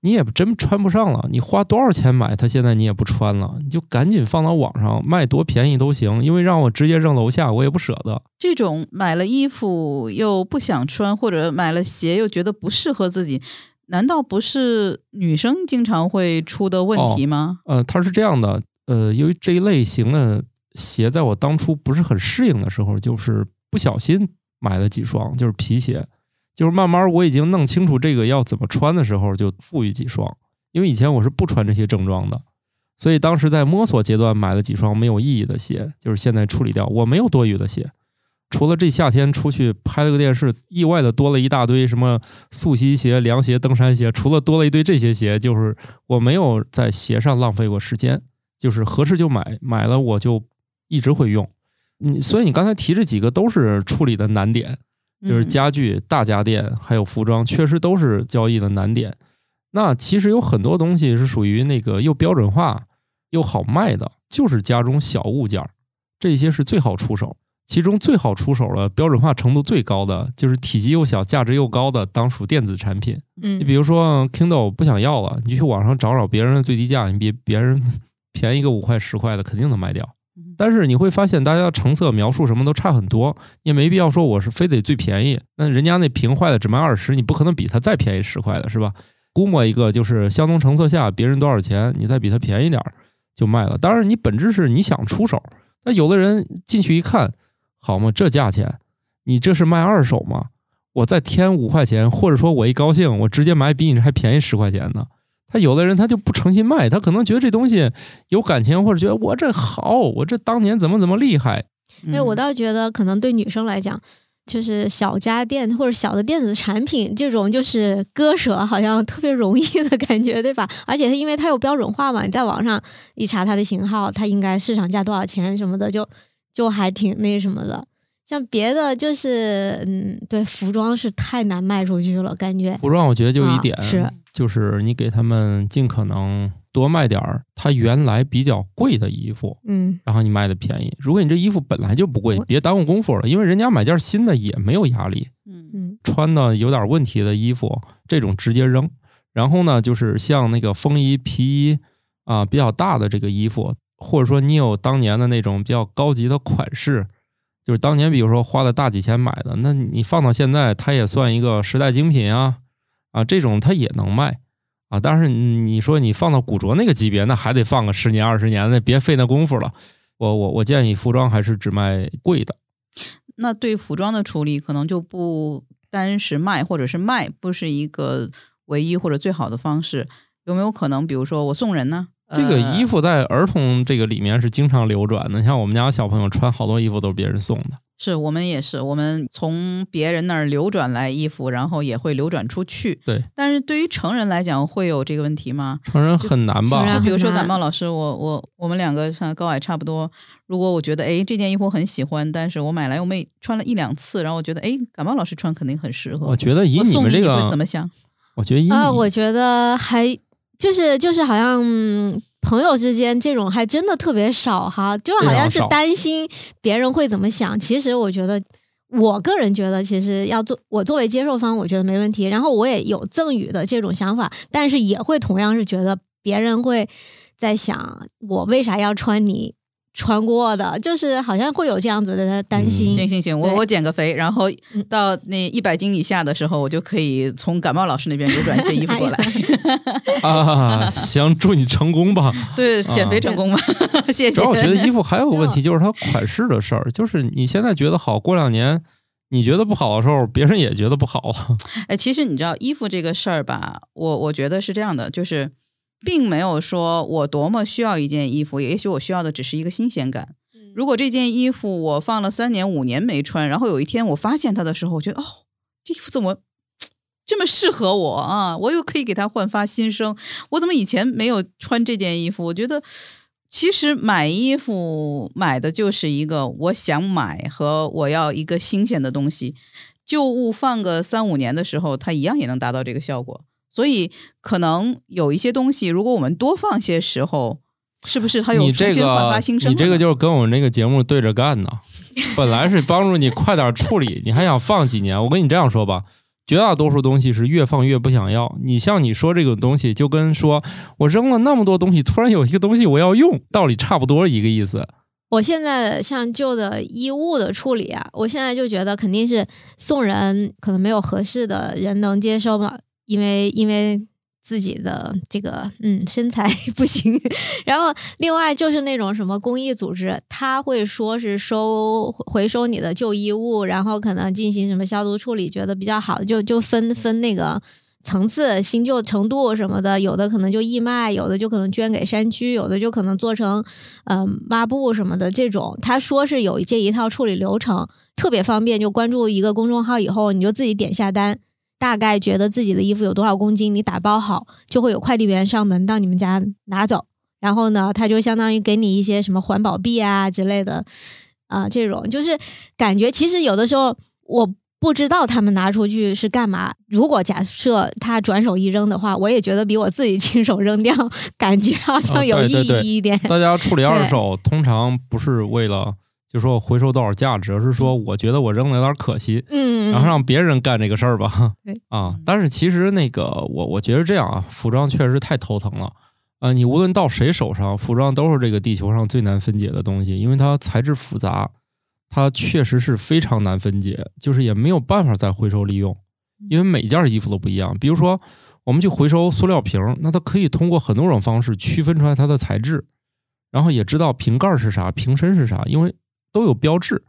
[0.01, 8.21] 你也真穿不上了，你花多少钱买，它现在你也不穿了，你就赶紧放到网上卖，多便宜都行，因为让我直接扔楼下，我也不舍得。
[8.37, 13.41] 这种买了衣服又不想穿，或者买了鞋又觉得不适合自己，
[13.87, 17.59] 难道不是女生经常会出的问题吗？
[17.65, 20.43] 呃，它是这样的，呃，由于这一类型的
[20.73, 26.07] 鞋，在我当初不是很适应的时候，就是不小心买了几双，就是皮鞋，
[26.55, 30.35] 就是慢慢我已经弄清楚这个要怎么穿的时候，就富裕几双。
[30.71, 32.41] 因为以前我是不穿这些正装的，
[32.97, 37.91] 所以当时在摸索阶段买了几双没有意义的鞋，就是现在处理掉，我没有多余的鞋。
[38.55, 45.75] 除了这夏天出去拍了个电视，意外的多了一大堆什么速吸鞋、凉鞋、登山鞋，除了多了一堆这些鞋，就是
[46.07, 48.21] 我没有在鞋上浪费过时间，
[48.57, 50.41] 就是合适就买，买了我就
[50.87, 51.49] 一直会用。
[51.97, 54.77] 你所以你刚才提这几个都是处理的难点，
[55.21, 59.17] 就是嗯家具、大家电还有服装，确实都是交易的难点。
[59.71, 62.83] 那其实有很多东西是属于那个又标准化
[63.31, 65.71] 又好卖的，就是家中小物件儿，
[66.17, 67.35] 这些是最好出手。
[67.67, 73.19] 其中最好出手的、标准化程度最高的，就是体积又小、价值又高的，当属电子产品。
[73.41, 77.81] 嗯你比如说 Kindle 不想要了，你就去网上找找别人的最低价，你比别人
[78.33, 80.53] 便宜个五块十块的，肯定能卖掉嗯。
[80.57, 85.39] 但是你会发现，大家的成色描述什么都差很多，你也没必要说我是非得最便宜。
[85.57, 88.93] 那人家那屏坏了只卖二十，你不可能比他再便宜十块的，是吧？
[89.33, 92.93] 估摸一个就是相同成色下别人多少钱，你再比他便宜点儿
[93.35, 93.77] 就卖了。
[93.77, 95.43] 当然，你本质是你想出手，
[95.83, 97.33] 那有的人进去一看，
[97.85, 98.79] 好吗，这价钱，
[99.25, 100.45] 你这是卖二手吗？
[100.93, 105.05] 我再添五块钱，或者说我一高兴，我直接买比你这还便宜十块钱呢。
[105.47, 107.91] 他有的人他就不诚心卖，他可能觉得这东西
[108.29, 111.65] 有感情，或者觉得我这好，我这当年怎么怎么厉害。
[112.11, 114.01] 哎，我嗯倒觉得可能对女生来讲，
[114.47, 120.67] 就是小家电或者小的电子产品这种，就是割舍好像特别容易的感觉，对吧？
[120.87, 122.81] 而且它因为它有标准化嘛，你在网上
[123.13, 126.07] 一查它的型号，它应该市场价多少钱什么的，就
[126.55, 127.83] 就还挺那什么的。
[128.25, 132.75] 像别的就是，嗯，对，服装是太难卖出去了，感觉。
[132.81, 140.91] 服装我觉得就一啊点、是就是你给他们尽可能多卖点儿他原来比较贵的衣服，嗯然后你卖的便宜。
[140.97, 145.27] 如果你这衣服本来就不贵，别耽误功夫了，因为人家买件新的也没有压力。
[145.47, 148.89] 嗯嗯穿的有点问题的衣服，这种直接扔。
[149.33, 151.77] 然后呢，就是像那个风衣、皮衣
[152.23, 157.07] 啊，比较大的这个衣服，或者说你有当年的那种比较高级的款式，
[157.63, 162.57] 就是当年比如说花了大几千买的，那你放到现在，它也算一个时代精品啊
[163.11, 164.39] 啊，这种它也能卖
[164.89, 164.99] 啊。
[164.99, 169.73] 但是你说你放到古着那个级别，那还得放个十年二十年，那别费那功夫了。
[170.17, 172.55] 我我我建议服装还是只卖贵的。
[173.37, 178.29] 那对服装的处理可能就不单是卖或者是卖，不是一个
[178.65, 180.07] 唯一或者最好的方式。
[180.45, 182.09] 有没有可能，比如说我送人呢？
[182.35, 187.71] 这个衣服，在儿童这个里面是经常流转的，像我们家小朋友穿好多衣服都是别人送的。
[187.97, 192.99] 是我们也是，我们从别人那儿流转来衣服，然后也会流转出去。
[193.05, 195.79] 对，但是对于成人来讲，会有这个问题吗？
[195.81, 196.93] 成人很难吧？
[196.93, 200.11] 就比如说感冒老师，我我我们两个像高矮差不多。
[200.45, 206.27] 如果我觉得哎这件衣服我很喜欢，但是我买来我没穿了一两次，然后我觉得哎感冒老师穿肯定很适合。
[206.27, 207.89] 我觉得以你你们这个会怎么想？
[208.35, 210.05] 我觉得啊，我觉得还
[210.57, 216.29] 就是就是好像、嗯朋友之间这种还真的特别少哈，就好像是担心
[216.61, 217.59] 别人会怎么想。
[217.59, 218.39] 其实我觉得，
[218.89, 222.25] 我个人觉得，其实要做我作为接受方，我觉得没问题。
[222.25, 226.87] 然后我也有赠予的这种想法，但是也会同样是觉得别人会
[227.35, 229.55] 在想，我为啥要穿你
[229.95, 232.93] 穿过的，就是好像会有这样子的担心。
[232.93, 239.17] 行行行，我我减个肥，然后嗯到那一百斤以下的时候，我就可以从感冒老师那边流转一些衣服过来。
[240.21, 242.33] 啊，行，祝你成功吧。
[242.55, 243.57] 对，减肥啊成功吧，
[244.11, 244.31] 谢谢。
[244.31, 248.81] 主要我觉得衣服还有个问题，就是它款式的事儿，就是你现在觉得好，过两年
[249.29, 251.57] 你觉得不好的时候，别人也觉得不好了。
[251.87, 255.51] 哎，其实你知道衣服这个事儿吧，我我觉得是这样的，就是
[256.05, 260.35] 并没有说我多么需要一件衣服，也许我需要的只是一个新鲜感。
[260.75, 265.25] 如果这件衣服我放了三年五年没穿，然后有一天我发现它的时候，我觉得哦，
[265.83, 266.37] 这衣服怎么
[267.25, 268.55] 这么适合我啊？
[268.57, 270.15] 我又可以给它焕发新生。
[270.51, 272.45] 我怎么以前没有穿这件衣服？
[272.45, 272.83] 我觉得
[273.49, 279.55] 其实买衣服买的就是一个我想买和我要一个新鲜的东西。
[280.05, 283.43] 旧物放个三五年的时候，它一样也能达到这个效果。
[283.75, 284.09] 所以
[284.39, 287.59] 可能有一些东西，如果我们多放些时候，
[288.05, 289.69] 是不是它有你这重新焕发个？
[289.69, 291.69] 你这个就是跟我们这个节目对着干呢。
[292.37, 295.21] 本来是帮助你快点处理，你还想放几年？
[295.21, 296.03] 我跟你这样说吧，
[296.47, 298.55] 绝大多数东西是越放越不想要。
[298.63, 300.63] 你像你说这个东西，就跟说
[300.99, 304.87] 我扔了那么多东西，突然有一个东西我要用，道理差不多一个意思。
[305.31, 309.45] 我现在像旧的衣物的处理啊，我现在就觉得肯定是
[309.77, 314.01] 送人，可能没有合适的人能接收嘛，因为因为
[314.41, 317.19] 自己的这个嗯身材 不行，
[317.65, 327.61] 然后另外就是那种什么公益组织，他会说是收回收你的旧衣物，然后可能进行什么消毒处理，觉得比较好就就分分那个。
[328.07, 333.65] 层次、新旧程度什么的，有的可能就义卖，有的就可能捐给山区，有的就可能做成
[334.03, 335.75] 嗯、抹布什么的这种。
[335.81, 338.79] 他说是有这一套处理流程，特别方便。
[338.79, 341.39] 就关注一个公众号以后，你就自己点下单，
[341.77, 347.05] 大概觉得自己的衣服有多少公斤，你打包好，就会有快递员上门到你们家拿走。
[347.39, 350.85] 然后呢，他就相当于给你一些什么环保币啊之类的
[351.47, 352.37] 啊、这种就是
[352.75, 353.95] 感觉其实有的时候
[354.27, 354.53] 我。
[354.77, 356.71] 不知道他们拿出去是干嘛。
[356.87, 360.93] 如果假设他转手一扔的话，我也觉得比我自己亲手扔掉
[361.39, 362.51] 感觉好像有意
[362.83, 363.17] 义一点。
[363.19, 365.95] 大家处理二手通常不是为了
[366.35, 371.53] 就说我回收多少价值，而是说我觉得我扔了有点可惜，嗯，然后让别人干这个事儿吧。
[371.63, 375.93] 对 啊，但是其实那个我我觉得这样啊，服装确实太头疼了。
[376.39, 381.49] 啊，你无论到谁手上，服装都是这个地球上最难分解的东西，因为它材质复杂，
[382.09, 385.95] 它确实是非常难分解，就是也没有办法再回收利用，
[386.49, 387.77] 因为每件衣服都不一样。
[387.79, 388.19] 比如说，
[388.65, 392.83] 我们去回收塑料瓶儿，那它可以通过很多种方式区分出来它的材质，
[393.51, 395.95] 然后也知道瓶盖是啥，瓶身是啥，因为
[396.35, 397.01] 都有标志。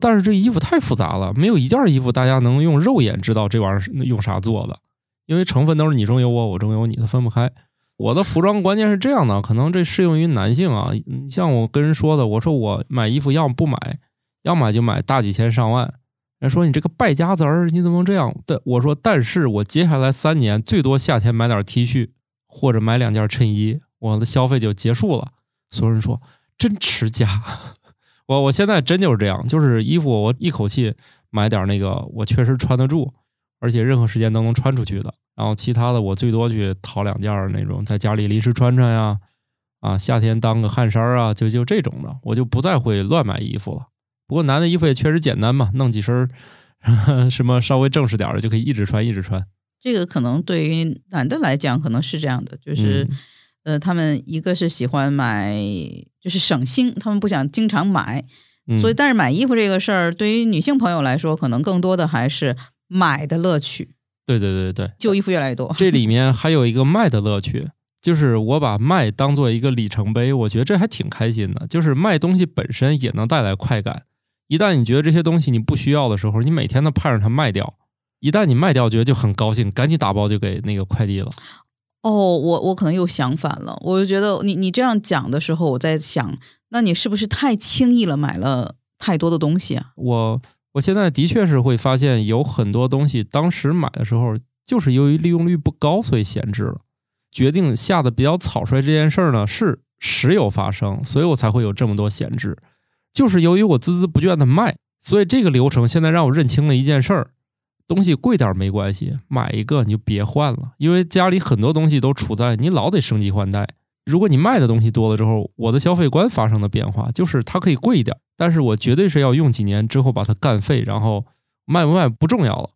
[0.00, 4.80] 但是这衣服太复杂了，没有一件衣服大家能用肉眼知道这玩意儿是用啥做的，
[5.26, 7.52] 因为成分都是你中有我，我中有你，它分不开。
[7.96, 10.90] 我的服装关键是这样的，可能这适用于男性啊。
[11.06, 14.00] 你像我跟人说的，我说我买衣服要么不买，
[14.42, 15.94] 要买就买大几千上万。
[16.40, 18.34] 人说你这个败家子儿，你怎么能这样？
[18.44, 22.10] 但我说，但是我接下来三年最多夏天买点 T 恤
[22.48, 25.28] 或者买两件衬衣，我的消费就结束了。
[25.70, 26.20] 所有人说
[26.58, 27.26] 真持家，
[28.26, 30.94] 我我现在真就是这样，就是衣服我一口气
[31.30, 33.12] 买点那个我确实穿得住，
[33.60, 35.14] 而且任何时间都能穿出去的。
[35.36, 39.18] 然后其他的我最多去淘两件儿那种在家里临时穿穿呀，
[39.80, 43.88] 啊夏天当个汗衫儿啊，就就这种的，我就不再会乱买衣服了。
[44.26, 46.28] 不过男的衣服也确实简单嘛，弄几身儿
[47.28, 49.44] 什么稍微正式点儿的就可以一直穿一直穿。
[49.80, 53.18] 这个可能对于男的来讲，可能是这样的，就是、嗯
[53.64, 55.54] 呃，他们一个是喜欢买，
[56.22, 58.24] 就是省心，他们不想经常买，
[58.66, 62.56] 嗯所以但是买衣服这个事儿，对于女性朋友来说，可能更多的还是
[62.88, 63.90] 买的乐趣，
[64.26, 65.74] 对对对对，旧衣服越来越多。
[65.76, 67.68] 这里面还有一个卖的乐趣，
[68.00, 71.66] 就是我把卖当做一个里程碑，我觉得这还挺开心的。
[71.66, 74.02] 就是卖东西本身也能带来快感。
[74.48, 77.74] 一旦你觉得这些东西你不需要的时候，你每天都盼着它卖掉。
[78.20, 81.30] 一旦你卖掉，觉得就很高兴，赶紧打包就给那个快递了。
[82.04, 86.36] 哦，我我可能又想反了，我就觉得你你这样讲的时候，我在想，
[86.68, 89.92] 那你是不是太轻易了买了太多的东西啊。
[89.96, 90.42] 我
[90.74, 94.36] 我现在的确是会发现有很多东西，当时买的时候
[94.66, 96.82] 就是由于利用率不高，所以闲置了。
[97.32, 102.58] 决定下的比较草率这件事儿呢，是时有发生，所以我才会有这么多闲置。
[103.12, 107.30] 就是由于我孜孜不倦的卖，所以这个流程现在让我认清了一件事儿：
[107.86, 113.68] 东西贵点没关系，买一个你就别换了，因为家里很多东西都处在你老得升级换代。
[114.06, 121.24] 如果你卖的东西多了之后，我的消费观发生的变化就是它可以贵一点，但是我绝对是要用几年之后把它干废，然后
[121.64, 122.70] 卖不卖不重要了。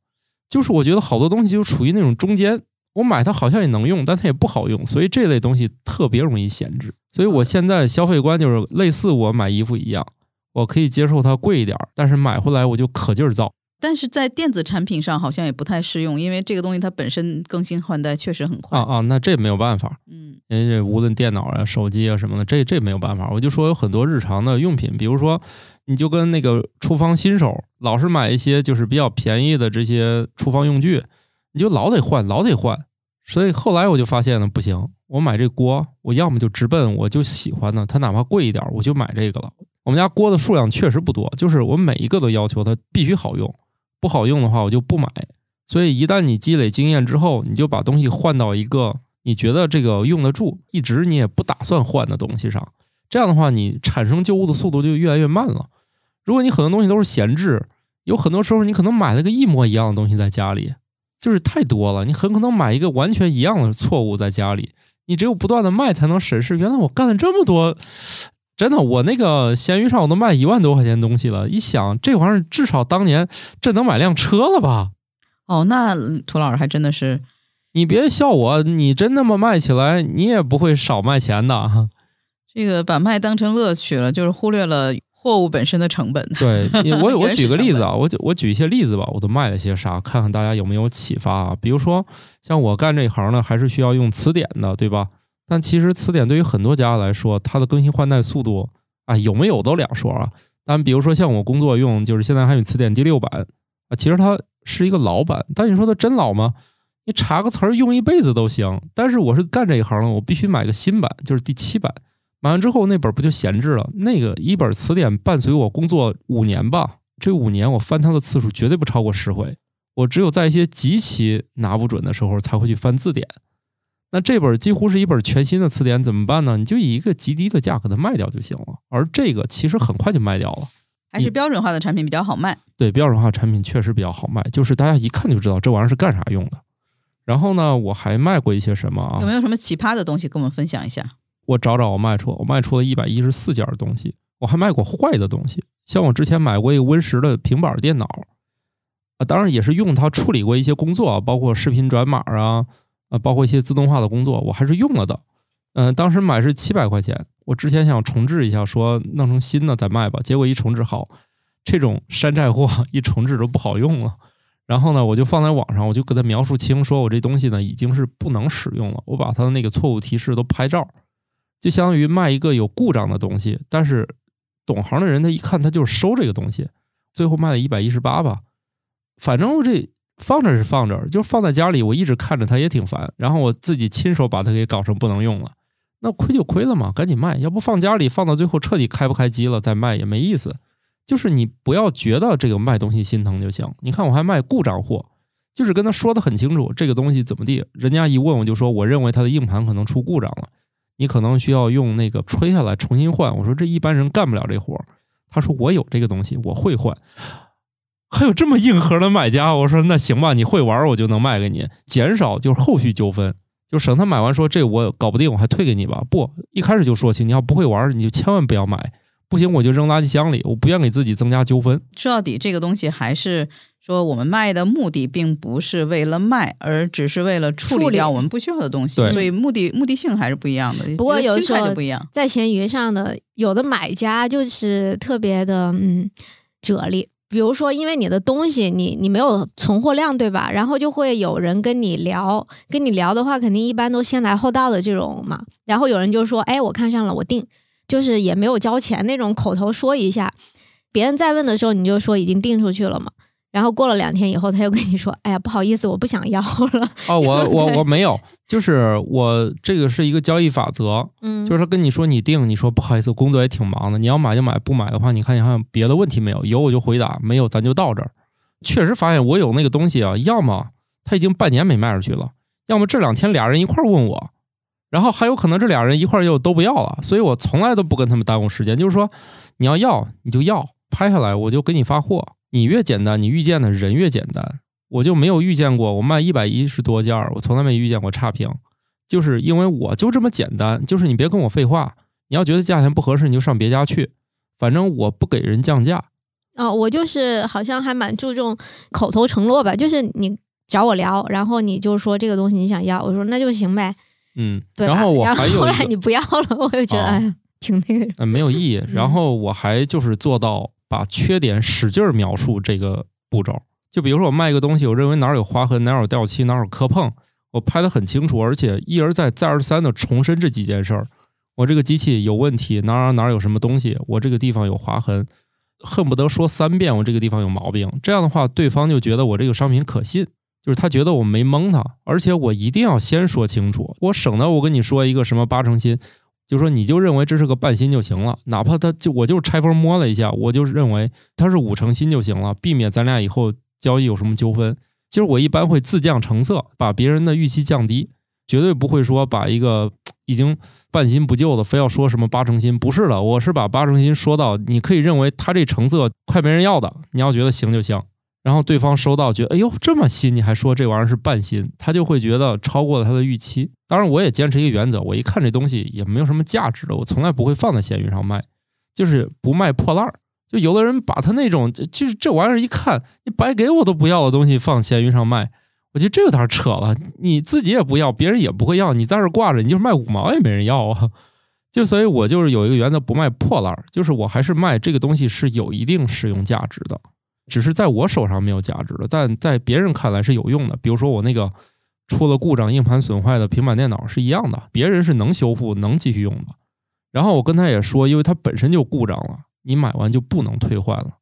[0.49, 2.63] 就是我觉得好多东西就处于那种中间，
[2.95, 6.95] 我买它好像也能用，但它也不好用，所以这类东西特别容易闲置。
[7.13, 10.07] 所以我现在消费观就是类似我买衣服一样，
[10.55, 13.53] 我可以接受它贵一点，但是买回来我就可劲儿造。
[13.81, 18.79] 但是在电子产品上好像也不太适用，因为这个东西它本身更新换代确实很快。
[18.79, 23.29] 啊啊，那这没有办法，嗯因为这无论电脑啊、手机啊什么的，这这没有办法。
[23.31, 25.41] 我就说有很多日常的用品，比如说，
[25.85, 31.05] 你就跟那个厨房新手老是买一些就是比较便宜的这些厨房用具，
[31.53, 32.79] 你就老得换，老得换。
[33.27, 39.53] 所以后来我就发现了，不行，我买这锅，我要么就直奔我就喜欢的，它哪怕贵一点，我就买这个了。
[39.85, 43.55] 我们家锅的数量确实不多，就是我每一个都要求它必须好用，
[44.01, 45.09] 不好用的话我就不买。
[45.67, 52.67] 所以一旦你积累经验之后，你就把东西换到一个你觉得这个用得住，一直你也不打算换的东西上。
[53.11, 55.67] 这样的话，你产生旧物的速度就越来越慢了。
[56.25, 57.69] 如果你很多东西都是闲置，
[58.05, 60.75] 有很多时候你可能买了个一模一样的东西在家里，
[61.21, 64.71] 就是太多了，你很可能买一个完全一样的错误在家里。
[65.07, 67.77] 你只有不断的卖才能审视，原来我干了这么多。
[68.59, 71.49] 真的，我那个闲鱼上我都卖一万多块钱东西了。
[71.49, 73.29] 一想，这玩意儿至少当年
[73.61, 74.91] 这能买辆车了吧？
[75.47, 75.95] 哦，那
[76.27, 77.21] 涂老师还真的是
[77.75, 81.89] 你别笑我，你真那么卖起来，你也不会少卖钱的。
[82.53, 86.29] 这个把卖当成乐趣了，就是忽略了货物本身的成本。
[86.41, 86.69] 对，
[87.01, 91.57] 我 我举个例子啊，我就我举一些例子吧，我都卖了些啥，看看大家有没有启发啊。
[91.61, 92.05] 比如说，
[92.43, 95.07] 像我干这一行呢，还是需要用词典的，对吧？
[95.49, 98.69] 但其实词典对于很多家来说，它的更新换代速度
[99.07, 100.31] 啊，有没有都两说啊。
[100.65, 103.47] 但比如说像我工作用，就是现在汉语词典第六版
[103.89, 106.53] 啊，其实它是一个老版，但你说它真老吗？
[107.07, 108.79] 你查个词儿用一辈子都行。
[108.93, 111.91] 但是我是干这一行的，我必须买个新版，就是第七版。
[112.41, 113.89] 买完之后，那本不就闲置了？
[113.95, 119.57] 那个一本词典伴随我工作五年吧，这五年我翻它的次数绝对不超过十回。
[119.95, 123.27] 我只有在一些极其拿不准的时候才会去翻字典。
[124.11, 126.57] 那这本几乎是一本全新的词典，怎么办呢？
[126.57, 128.79] 你就以一个极低的价格它卖掉就行了。
[128.89, 130.69] 而这个其实很快就卖掉了。
[131.11, 132.57] 还是标准化的产品比较好卖。
[132.77, 136.63] 对标准化产品确实比较好卖，就是大家一看就知道这玩意儿是干啥用的。
[137.25, 139.19] 然后呢，我还卖过一些什么啊？
[139.21, 141.07] 有没有什么奇葩的东西跟我们分享一下？
[141.47, 148.07] 我找找，我卖出我卖出了一百一十四件东西，我还卖过坏的东西，像我之前买过一个 Win 十的平板电脑，
[149.17, 152.67] 啊，当然也是用它处理过一些工作，包括视频转码啊，
[153.09, 155.21] 啊，包括一些自动化的工作，我还是用了的。
[155.75, 161.09] 嗯、当时买是七百块钱，我之前想重置一下，说弄成新的再卖吧，结果一重置好，
[161.63, 164.17] 这种山寨货一重置都不好用了。
[164.67, 170.87] 然后呢，我就放在网上，我就给他描述清，说我这东西呢已经是不能使用了，我把它的那个错误提示都拍照，
[171.61, 173.61] 就相当于卖一个有故障的东西。
[173.69, 174.07] 但是
[174.67, 176.69] 懂行的人他一看他就是收这个东西，
[177.15, 178.41] 最后卖了一百一十八吧。
[179.17, 179.89] 反正这
[180.19, 183.13] 放着是放着，就放在家里，我一直看着它也挺烦。
[183.17, 185.53] 然后我自己亲手把它给搞成不能用了，
[186.01, 190.57] 那亏就亏了嘛，赶紧卖，要不放家里放到最后彻底开不开机了再卖也没意思。
[191.07, 193.73] 就是你不要觉得这个卖东西心疼就行。
[193.81, 195.07] 你看我还卖故障货，
[195.55, 200.49] 就是跟他说的很清楚，这个东西怎么地，人家一问我就说，我认为它的硬盘可能出故障了，
[200.99, 203.35] 你可能需要用那个吹下来重新换。
[203.37, 204.85] 我说这一般人干不了这活儿。
[205.31, 206.97] 他说我有这个东西，我会换。
[208.11, 213.35] 还有这么硬核的买家，我说那行吧，你会玩我就能卖给你，减少就是后续纠纷，
[213.71, 216.03] 就省他买完说这我搞不定，我还退给你吧。
[216.11, 218.93] 不，一开始就说清，你要不会玩，你就千万不要买，
[219.29, 221.81] 不行我就扔垃圾箱里，我不愿给自己增加纠纷。
[221.97, 223.47] 说到底，这个东西还是
[223.79, 230.85] 说我们卖的目的并不是为了卖，而只是为了处理掉我们不需要的东西，对所以目的目的性还是不一样的。
[230.97, 232.09] 不过有时候不一样。
[232.13, 236.11] 在闲鱼上的有的买家就是特别的嗯
[236.63, 240.51] 哲理，比如说因为你的东西你你没有存货量对吧？
[240.51, 245.45] 然后就会有人跟你聊，跟你聊的话肯定一般都先来后到的这种嘛。
[245.67, 247.47] 然后有人就说，哎，我看上了，我定，
[247.87, 250.33] 就是也没有交钱那种口头说一下，
[250.91, 253.13] 别人再问的时候你就说已经定出去了嘛。
[253.51, 256.91] 然后过了两天以后，他又跟你说：“哎呀，不好意思，我不想要了。
[257.09, 266.45] 哦，我我我没有，就是我这个是一个交易法则，”嗯，就是他跟你说你定，你说不好意思，工作也挺忙的，你要买就买，不买的话，你看你还有别的问题没有？
[266.45, 268.11] 有我就回答，没有咱就到这儿。
[268.65, 270.67] 确实发现我有那个东西啊，要么
[271.05, 272.33] 他已经半年没卖出去了，
[272.67, 274.31] 要么这两天俩人一块儿问我，
[274.91, 279.09] 然后还有可能这俩人一块儿又都不要了，所以我从来都不跟他们耽误时间，就是说
[279.57, 282.27] 你要要你就要，拍下来我就给你发货。
[282.51, 284.61] 你越简单，你遇见的人越简单。
[284.89, 288.51] 我就没有遇见过，我卖一百一十多件儿，我从来没遇见过差评，
[289.07, 290.83] 就是因为我就这么简单。
[290.87, 291.95] 就是你别跟我废话，
[292.29, 294.13] 你要觉得价钱不合适，你就上别家去，
[294.59, 296.05] 反正我不给人降价。
[296.57, 298.57] 哦，我就是好像还蛮注重
[298.91, 303.95] 口头承诺吧，就是你找我聊，然后你就说这个东西你想要，我说那就行呗，
[304.37, 304.87] 嗯，对。
[304.87, 308.11] 然后我还后来你不要了，我就觉得、哦哎呀，挺那个。
[308.17, 308.79] 嗯没有意义。
[308.89, 313.63] 嗯然后我还就是做到把缺点使劲儿描述这个步骤。
[313.91, 317.13] 就比如说我卖一个东西，我认为哪儿有划痕，哪儿有掉漆，哪儿有磕碰，
[317.53, 321.09] 我拍的很清楚，而且一而再再而三的重申这几件事儿。
[321.57, 325.27] 我这个机器有问题，哪儿哪儿哪有什么东西，我这个地方有划痕，
[325.81, 327.91] 恨不得说三遍我这个地方有毛病。
[328.03, 330.27] 这样的话，对方就觉得我这个商品可信，
[330.63, 335.99] 就是他觉得我没蒙他，而且我一定要先说清楚，我省得我跟你说一个什么八成新，
[336.49, 344.75] 就说你就认为这是个半新就行了，哪怕他就我就拆封摸了一下，我就认为它是五成新就行了，避免咱俩以后交易有什么纠纷。
[345.11, 348.09] 其实我一般会自降成色，把别人的预期降低，
[348.47, 349.93] 绝对不会说把一个
[350.25, 350.57] 已经
[350.91, 358.03] 半新不旧的非要说什么八成新，不是的，我是把八成新说到你可以认为它这成色快没人要的，你要觉得行就行。
[358.43, 363.73] 然后对方收到觉得，哎呦这么新，你还说这玩意儿是半新，他就会觉得超过了他的预期。
[363.89, 368.45] 当然，我也坚持一个原则，我一看这东西也没有什么价值的，我从来不会放在闲鱼上卖，
[368.95, 370.13] 就是不卖破烂儿。
[370.47, 375.51] 就有的人把他那种，就是这玩意儿一看，你白给我都不要的东西放闲鱼上卖，
[375.95, 376.95] 我觉得这有点扯了。
[377.19, 381.11] 你自己也不要，别人也不会要，你在这挂着，你就卖五毛也没人要啊。
[381.71, 386.99] 就所以，我就是有一个原则，不卖破烂儿，就是我还是卖这个东西是有一定使用价值的，
[387.47, 390.77] 只是在我手上没有价值的，但在别人看来是有用的。
[390.81, 391.53] 比如说我那个
[392.09, 396.57] 出了故障、硬盘损坏的平板电脑是一样的，别人是能修复、能继续用的。
[397.13, 401.19] 然后我跟他也说，因为它本身就故障了，你买完就不能退换了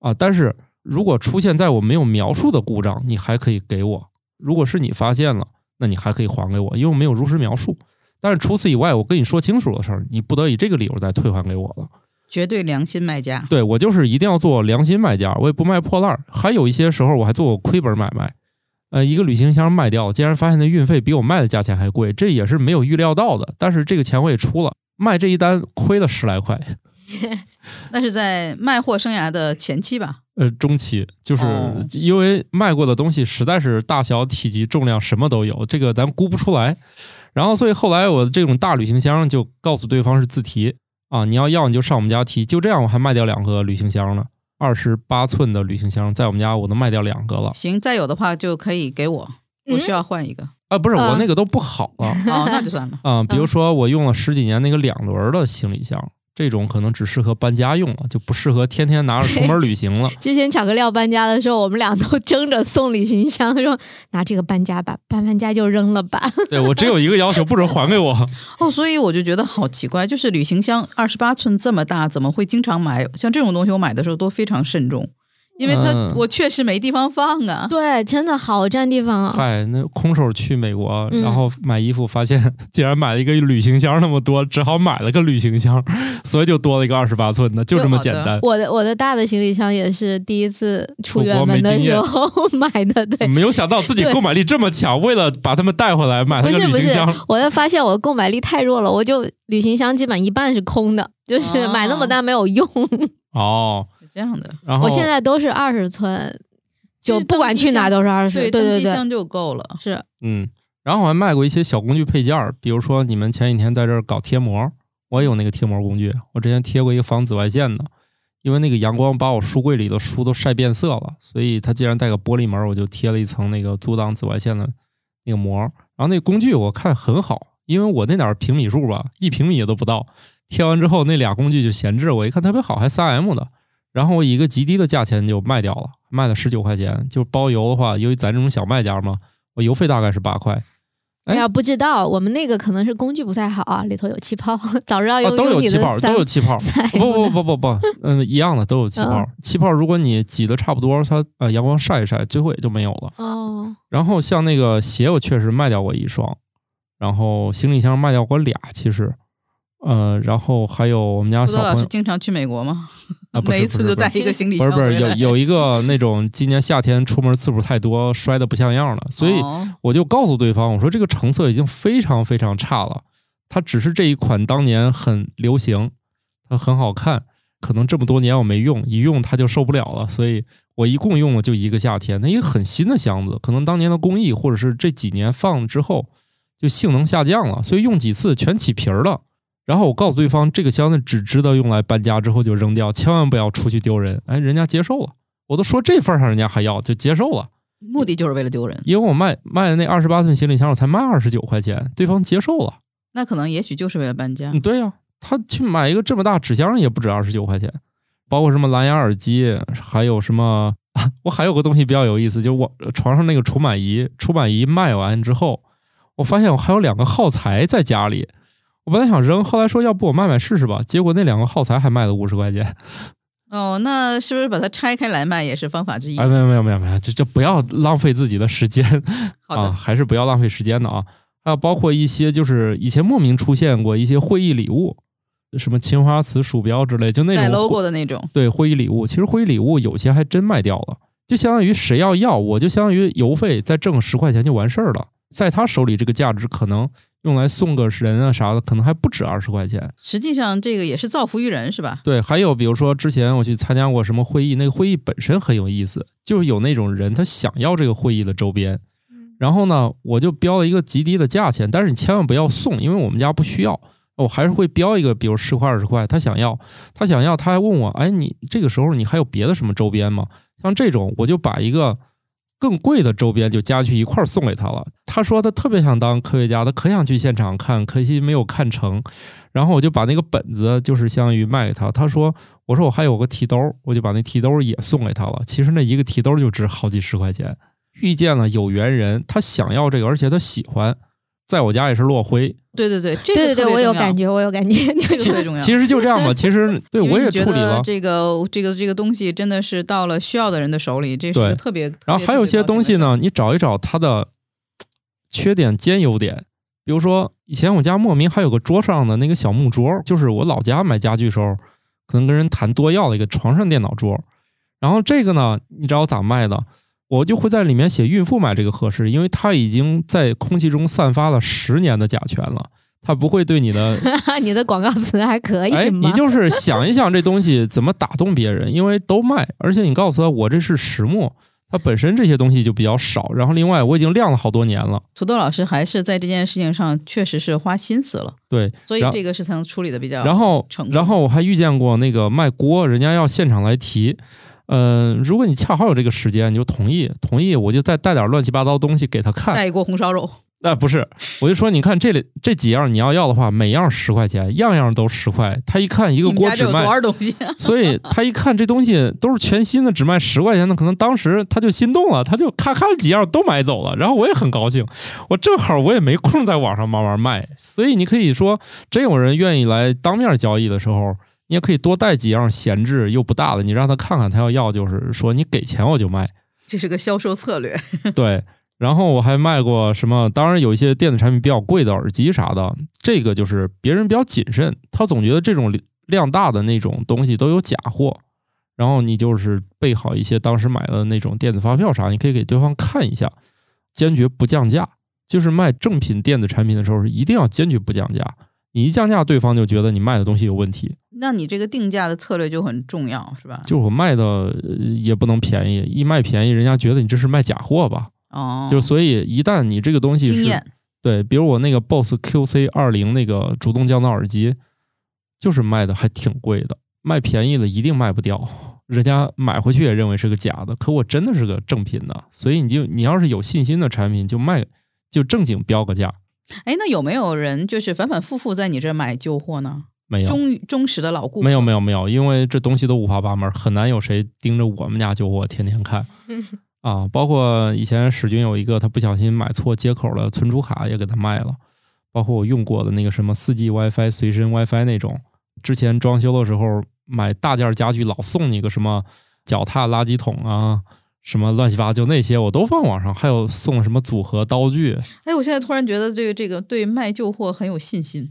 [0.00, 0.14] 啊。
[0.14, 4.08] 但是如果出现在我没有描述的故障，你还可以给我；
[4.38, 5.46] 如果是你发现了，
[5.78, 7.76] 那你还可以还给我，因为我没有如实描述。
[8.20, 11.88] 但是除此以外，我跟你说清楚的事儿，你不得以这个理由再退还给我了。
[12.26, 13.46] 绝对良心卖家。
[13.50, 16.24] 对我就是一定要做良心卖家，我也不卖破烂儿。
[16.28, 18.34] 还有一些时候我还做过亏本买卖，
[18.94, 23.52] 呃，一个旅行箱卖掉，竟然发现那运费比我卖的价钱还贵，这也是没有预料到的。
[23.58, 26.60] 但是这个钱我也出了，卖这一单亏了十来块。
[27.90, 30.18] 那是在卖货生涯的前期吧？
[30.36, 36.76] 呃，中期就是哦因为卖过的东西实在是大小、体积、重量什么都有，这个咱估不出来。
[37.32, 40.76] 然后所以后来我这种大旅行箱就告诉对方是自提
[41.08, 42.46] 啊，你要要你就上我们家提。
[42.46, 44.24] 就这样我还卖掉两个旅行箱呢，
[44.58, 49.28] 二十八寸的旅行箱在我们家我能卖掉两个了行，再有的话就可以给我，
[49.72, 50.48] 我需要换一个。
[50.68, 52.98] 啊，不是啊我那个都不好了哦，那就算了。
[53.04, 56.10] 啊，比如说我用了十几年那个两轮的行李箱。
[56.34, 60.10] 这种可能只适合搬家用了，就不适合天天拿着出门旅行了。
[60.20, 63.78] 之前巧克力要搬家的时候，我们俩都争着送旅行箱，说
[64.10, 66.32] 拿这个搬家吧，搬完家就扔了吧。
[66.50, 68.28] 对我只有一个要求，不准还给我。
[68.58, 73.06] 哦，所以我就觉得好奇怪，就是旅行箱二十八寸这么大，怎么会经常买？
[73.14, 75.08] 像这种东西，我买的时候都非常慎重，
[75.58, 77.66] 因为它、嗯我确实没地方放啊。
[77.68, 79.34] 对，真的好占地方啊。
[79.36, 82.40] 嗨，那空手去美国，嗯然后买衣服，发现
[82.72, 85.82] 竟然买了一个旅行箱那么多，只好买了个旅行箱，
[86.24, 88.38] 所以就多了一个二十八寸的，就这么简单。
[88.42, 93.26] 我的我的大的行李箱也是第一次出远门的时候 买的，对。
[93.26, 102.68] 没有想到自己购买力这么强，为了把他们带回来，买了个不是不是旅行箱。，我就发现我的购买力太弱了，我就旅行箱基本一半是空的，就是哦买那么大没有用。
[103.34, 106.38] 哦，是这样的，然后我现在都是二十寸，
[107.00, 108.42] 就不管去哪都是二十。
[108.42, 109.76] 对，对对箱就够了。
[109.80, 110.48] 是嗯，
[110.84, 114.70] 然后我还卖过一些小工具配件儿，比如说你们前几天在这儿搞贴膜，
[115.08, 117.84] 我也有那个贴膜工具，我之前贴过一个防紫外线的。
[118.42, 124.68] 因为那个阳光把我书柜里的书都晒变色了，所以它既然带个玻璃门，我就贴了一层那个阻挡紫外线的
[125.24, 125.60] 那个膜。
[125.96, 130.04] 然后那工具我看很好，因为我那点儿平米数吧，一平米也都不到。
[130.46, 133.48] 贴完之后那俩工具就闲置，我一看特别好，还三 M 的，
[133.94, 139.18] 然后我以一个极低的价钱就卖掉了，卖了十九块钱，就包邮的话，由于咱这种小卖家嘛，
[139.54, 140.52] 我邮费大概是八块。
[141.26, 146.58] 哎哎呀，不知道，我们那个可能是工具不太好啊，里头有气泡， 早知道啊，都有气泡，都有气泡。
[146.92, 149.26] 不不不不不，嗯，一样的都有气泡嗯。
[149.40, 153.12] 气泡如果你挤的差不多，它呃阳光晒一晒，最后也就没有了。
[153.16, 156.36] 哦，然后像那个鞋，我确实卖掉过一双，
[156.98, 159.14] 然后行李箱卖掉过俩，其实，
[159.86, 162.90] 呃，然后还有我们家小朋友经常去美国吗？
[163.34, 165.00] 啊，每一次都带一个行李箱不是不是。
[165.00, 173.02] 有有一个那种今年夏天出门次数太多，摔的不像样了，所以哦我就告诉对方，我说这个成色已经非常非常差了，
[173.48, 175.90] 它只是这一款当年很流行，
[176.48, 177.24] 它很好看，
[177.60, 180.44] 可能这么多年我没用，一用它就受不了了，所以
[180.76, 182.20] 我一共用了就一个夏天。
[182.20, 186.08] 那一个很新的箱子，可能当年的工艺或者是这几年放之后
[186.56, 189.22] 就性能下降了，所以用几次全起皮儿了。
[189.66, 194.20] 然后我告诉对方，这个箱子只值得用来搬家之后就扔掉，千万不要出去丢人。
[194.26, 195.10] 哎，人家接受了，
[195.48, 197.48] 我都说这份儿上，人家还要就接受了。
[197.80, 202.74] 目的就是为了丢人，因为我卖卖的那二十八寸行李箱，我才卖二十九块钱，对方接受了。
[203.12, 204.60] 那可能也许就是为了搬家嗯，。
[204.60, 207.72] 对呀、他去买一个这么大纸箱也不止二十九块钱，
[208.28, 210.74] 包括什么蓝牙耳机，还有什么，
[211.24, 215.62] 我还有个东西比较有意思，就是我床上那个除螨仪，除螨仪卖完之后，
[216.16, 218.28] 我发现我还有两个耗材在家里。
[218.84, 222.76] 我本来想扔，后来说要不我卖卖试试吧，结果那两个耗材还卖了五十块钱。
[223.50, 226.18] 哦，那是不是把它拆开来卖也是方法之一？
[226.18, 228.84] 哎，没有没有没有没有，这这不要浪费自己的时间。
[229.46, 231.04] 好的，啊，还是不要浪费时间的啊。
[231.44, 234.96] 还有包括一些就是以前莫名出现过一些会议礼物，
[235.56, 238.28] 什么青花瓷鼠标之类，就那带种 logo 的那种。
[238.32, 240.96] 对会议礼物，其实会议礼物有些还真卖掉了，
[241.28, 246.88] 就相当于谁要要，我就相当于邮费再挣十块钱就完事儿了，在他手里这个价值可能
[247.24, 249.92] 用来送个人啊啥的，可能还不止二十块钱。
[249.96, 252.00] 实际上这个也是造福于人，是吧？
[252.04, 258.78] 对，还有比如说之前我去参加过什么会议，那个会议本身很有意思，就是有那种人他想要这个会议的周边，
[259.38, 263.80] 然后呢，我就标了一个极低的价钱，但是你千万不要送，因为我们家不需要，
[264.16, 266.58] 我还是会标一个，比如十块二十块，他想要，
[266.92, 270.26] 他想要，他还问我，哎，你这个时候你还有别的什么周边吗？
[270.62, 271.98] 像这种，我就把一个
[272.64, 274.86] 更贵的周边就加去一块儿送给他了。
[275.04, 279.02] 他说他特别想当科学家，他可想去现场看，可惜没有看成。
[279.52, 281.92] 然后我就把那个本子就是相当于卖给他。
[281.92, 282.34] 他说，
[282.64, 285.42] 我说我还有个提兜，我就把那提兜也送给他了。
[285.46, 287.54] 其实那一个提兜就值好几十块钱。
[288.00, 290.96] 遇见了有缘人，他想要这个，而且他喜欢，
[291.46, 292.54] 在我家也是落灰。
[292.76, 295.60] 对对对，这个对对对，我有感觉，我有感觉， 这个特别重要。
[295.60, 297.80] 其实就这样吧，其实 对我也处理了。
[297.84, 301.92] 这个这个这个东西真的是到了需要的人的手里，这是特别。
[302.04, 304.28] 然后还有一些东西呢，你找一找它的
[305.30, 306.44] 缺点兼优点。
[306.84, 311.56] 比如说，以前我家莫名还有个桌上的那个小木桌，就是我老家买家具时候，
[312.06, 314.22] 可能跟人谈多要了一个床上电脑桌。
[314.80, 316.62] 然后这个呢，你知道我咋卖的？
[317.08, 322.70] 我就会在里面写孕妇买这个合适，因为它已经在空气中散发了十年的甲醛了，
[323.02, 323.98] 它不会对你的
[324.40, 331.30] 你的广告词还可以哎，你就是想一想这东西怎么打动别人，因为都卖，而且你告诉他我这是实木，
[331.70, 333.30] 它本身这些东西就比较少。
[333.34, 338.72] 然后另外我已经晾了好多年了，土豆老师还是在这件事情上确实是花心思了，对。
[338.86, 340.24] 所以这个是才能处理的比较。
[340.24, 344.16] 然后然后我还遇见过那个卖锅，人家要现场来提。
[344.66, 349.54] 嗯、如果你恰好有这个时间，你就同意，同意我就再带点乱七八糟东西给他看。
[349.54, 350.28] 带一锅红烧肉，
[350.64, 351.06] 那、不是，
[351.40, 355.60] 我就说你看这里这几样你要要的话，每样十块钱，样样都十块。
[355.66, 357.36] 他一看一个锅只卖多少东西？
[357.58, 363.94] 所以他一看这东西都是全新的，只卖十块钱的，可能当时他就心动了，他就咔咔几样都买走了。
[363.96, 364.86] 然后我也很高兴，
[365.28, 368.58] 我正好我也没空在网上慢慢卖，所以你可以说，
[368.90, 371.14] 真有人愿意来当面交易的时候，
[371.48, 376.30] 你也可以多带几样闲置又不大的，你让他看看，他要要就是说你给钱我就卖。
[376.66, 377.78] 这是个销售策略。
[378.14, 378.42] 对，
[378.78, 380.30] 然后我还卖过什么？
[380.30, 385.72] 当然有一些电子产品比较贵的耳机啥的，这个就是别人比较谨慎，他总觉得这种
[386.06, 388.18] 量大的那种东西都有假货，
[388.76, 393.30] 然后你就是备好一些当时买的那种电子发票啥，你可以给对方看一下，
[393.92, 394.88] 坚决不降价。
[395.26, 398.22] 就是卖正品电子产品的时候，一定要坚决不降价。
[398.74, 400.96] 你一降价，对方就觉得你卖的东西有问题。
[401.18, 403.62] 那你这个定价的策略就很重要，是吧？
[403.62, 408.08] 就是我卖的呃也不能便宜，一卖便宜，人家觉得你这是卖假货吧？
[408.30, 410.62] 哦，就所以一旦你这个东西是，
[411.00, 414.56] 对，比如我那个 BOSS QC 二零那个主动降噪耳机，
[415.38, 418.48] 就是卖的还挺贵的，卖便宜的一定卖不掉，
[418.88, 424.66] 人家买回去也认为是个假的，可我真的是个正品的，所以你就你要是有信心的产品，就卖
[425.10, 426.12] 就正经标个价，
[426.64, 429.84] 哎，那有没有人就是反反复复在你这儿买旧货呢？
[430.06, 430.26] 没有。
[430.26, 436.06] 忠忠实的老顾客没有没有没有，因为这东西都五花八门，很难有谁盯着我们家旧货天天看。
[436.82, 441.54] 啊，包括以前史军有一个他不小心买错接口了，存储卡也给他卖了。
[442.12, 445.18] 包括我用过的那个什么四 G WiFi 随身 WiFi 那种，
[445.62, 449.02] 之前装修的时候买大件家具老送你个什么
[449.46, 450.82] 脚踏垃圾桶啊，
[451.24, 454.96] 什么乱七八糟那些我都放网上，还有送什么组合刀具。
[455.24, 458.30] 哎，我现在突然觉得这个这个对卖旧货很有信心。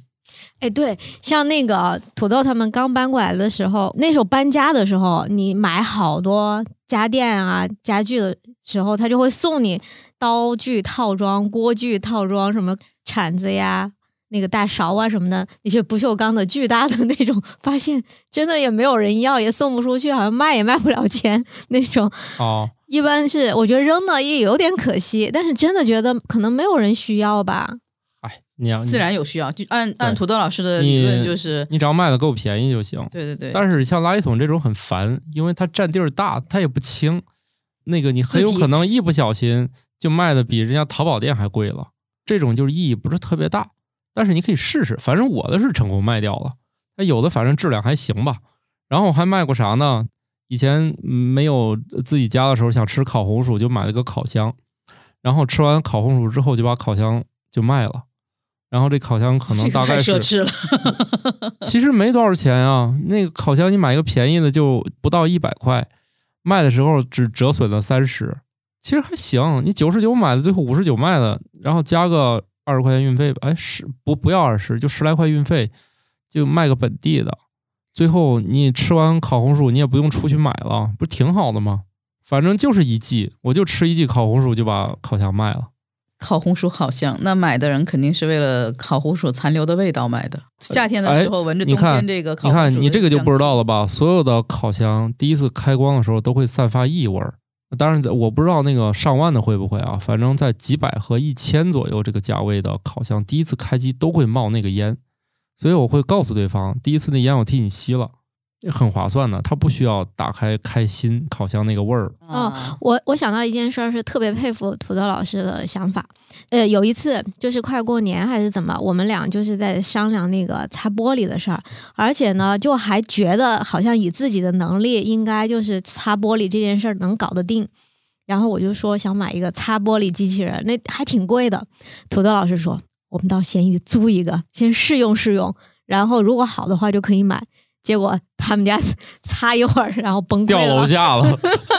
[0.60, 9.82] 哎，对，像那个土豆他们刚搬过来的时候，那时候搬家的时候，你买好多家电啊、家具的时候，他就会送你
[10.20, 13.92] 刀具套装、锅具套装，什么铲子呀、
[14.34, 22.12] 那个大勺啊什么的，那些不锈钢的巨大的那种，发现真的也没有人要，也送不出去，好像卖也卖不了钱那种。
[22.40, 27.70] 哦，一般是我觉得扔了也有点可惜，但是真的觉得可能没有人需要吧。
[28.22, 33.00] 哎，你要自然有需要，就按按土豆老师的理论，就是你只要卖的够便宜就行。
[33.12, 33.52] 对对对。
[33.54, 37.22] 但是像垃圾桶这种很烦，因为它占地儿大，它也不轻，
[37.86, 39.70] 那个你很有可能一不小心
[40.00, 41.90] 就卖的比人家淘宝店还贵了。
[42.26, 43.72] 这种就是意义不是特别大，
[44.14, 44.96] 但是你可以试试。
[44.98, 46.54] 反正我的是成功卖掉了，
[46.98, 48.38] 那有的反正质量还行吧。
[48.90, 50.06] 然后我还卖过啥呢？
[50.48, 54.54] 以前嗯没有自己家的时候，想吃烤红薯，就买了个烤箱，
[55.22, 58.04] 然后吃完烤红薯之后，就把烤箱就卖了。
[58.70, 65.88] 然后这烤箱可能大概是奢侈了， 其实没多少钱啊，那个烤箱你买一个便宜的就不到一百块，
[66.42, 68.36] 卖的时候只折损了三十，
[68.82, 69.62] 其实还行。
[69.64, 75.72] 你九十九买的，最后五十九卖的，然后加个二十块钱运费吧，哎，十不不要二十，就十来块运费，
[76.30, 77.38] 就卖个本地的。
[77.94, 81.82] 最后你吃完烤红薯，你也不用出去买了，不是挺好的吗？
[82.26, 85.70] 反正就是一季，我就吃一季烤红薯就把烤箱卖了。
[86.18, 90.42] 烤红薯好香，那买的人肯定是为了烤红薯残留的味道买的。
[90.60, 93.86] 夏天的时候闻着冬天这个烤你看你这个就不知道了吧？
[93.86, 97.34] 所有的烤箱第一次开光的时候都会散发异味儿，
[97.78, 104.98] 当然在我不知道那个上万的会不会啊，反正在几百和一千左右这个价位的烤箱，第一次开机都会冒那个烟，
[105.58, 108.12] 所以我会告诉对方，第一次那烟我替你吸了。
[108.72, 112.12] 很划算的，它不需要打开开新烤箱那个味儿。
[112.28, 116.06] 哦我我想到一件事儿，是特别佩服土豆老师的想法。
[116.50, 121.64] 呃，有一次就是快过年还是怎么，我们俩就是在商量那个擦玻璃的事儿，
[121.96, 127.68] 而且呢，就还觉得好像以自己的能力，应该就是擦玻璃这件事儿能搞得定。
[128.26, 131.66] 然后我就说想买一个擦玻璃机器人，那还挺贵的。
[132.10, 135.54] 土豆老师说，我们到闲鱼租一个，先试用试用，
[135.86, 137.46] 然后如果好的话就可以买。
[137.84, 138.80] 结果他们家
[139.24, 140.88] 擦一会儿，然后崩溃掉楼了。
[140.88, 141.38] 下了，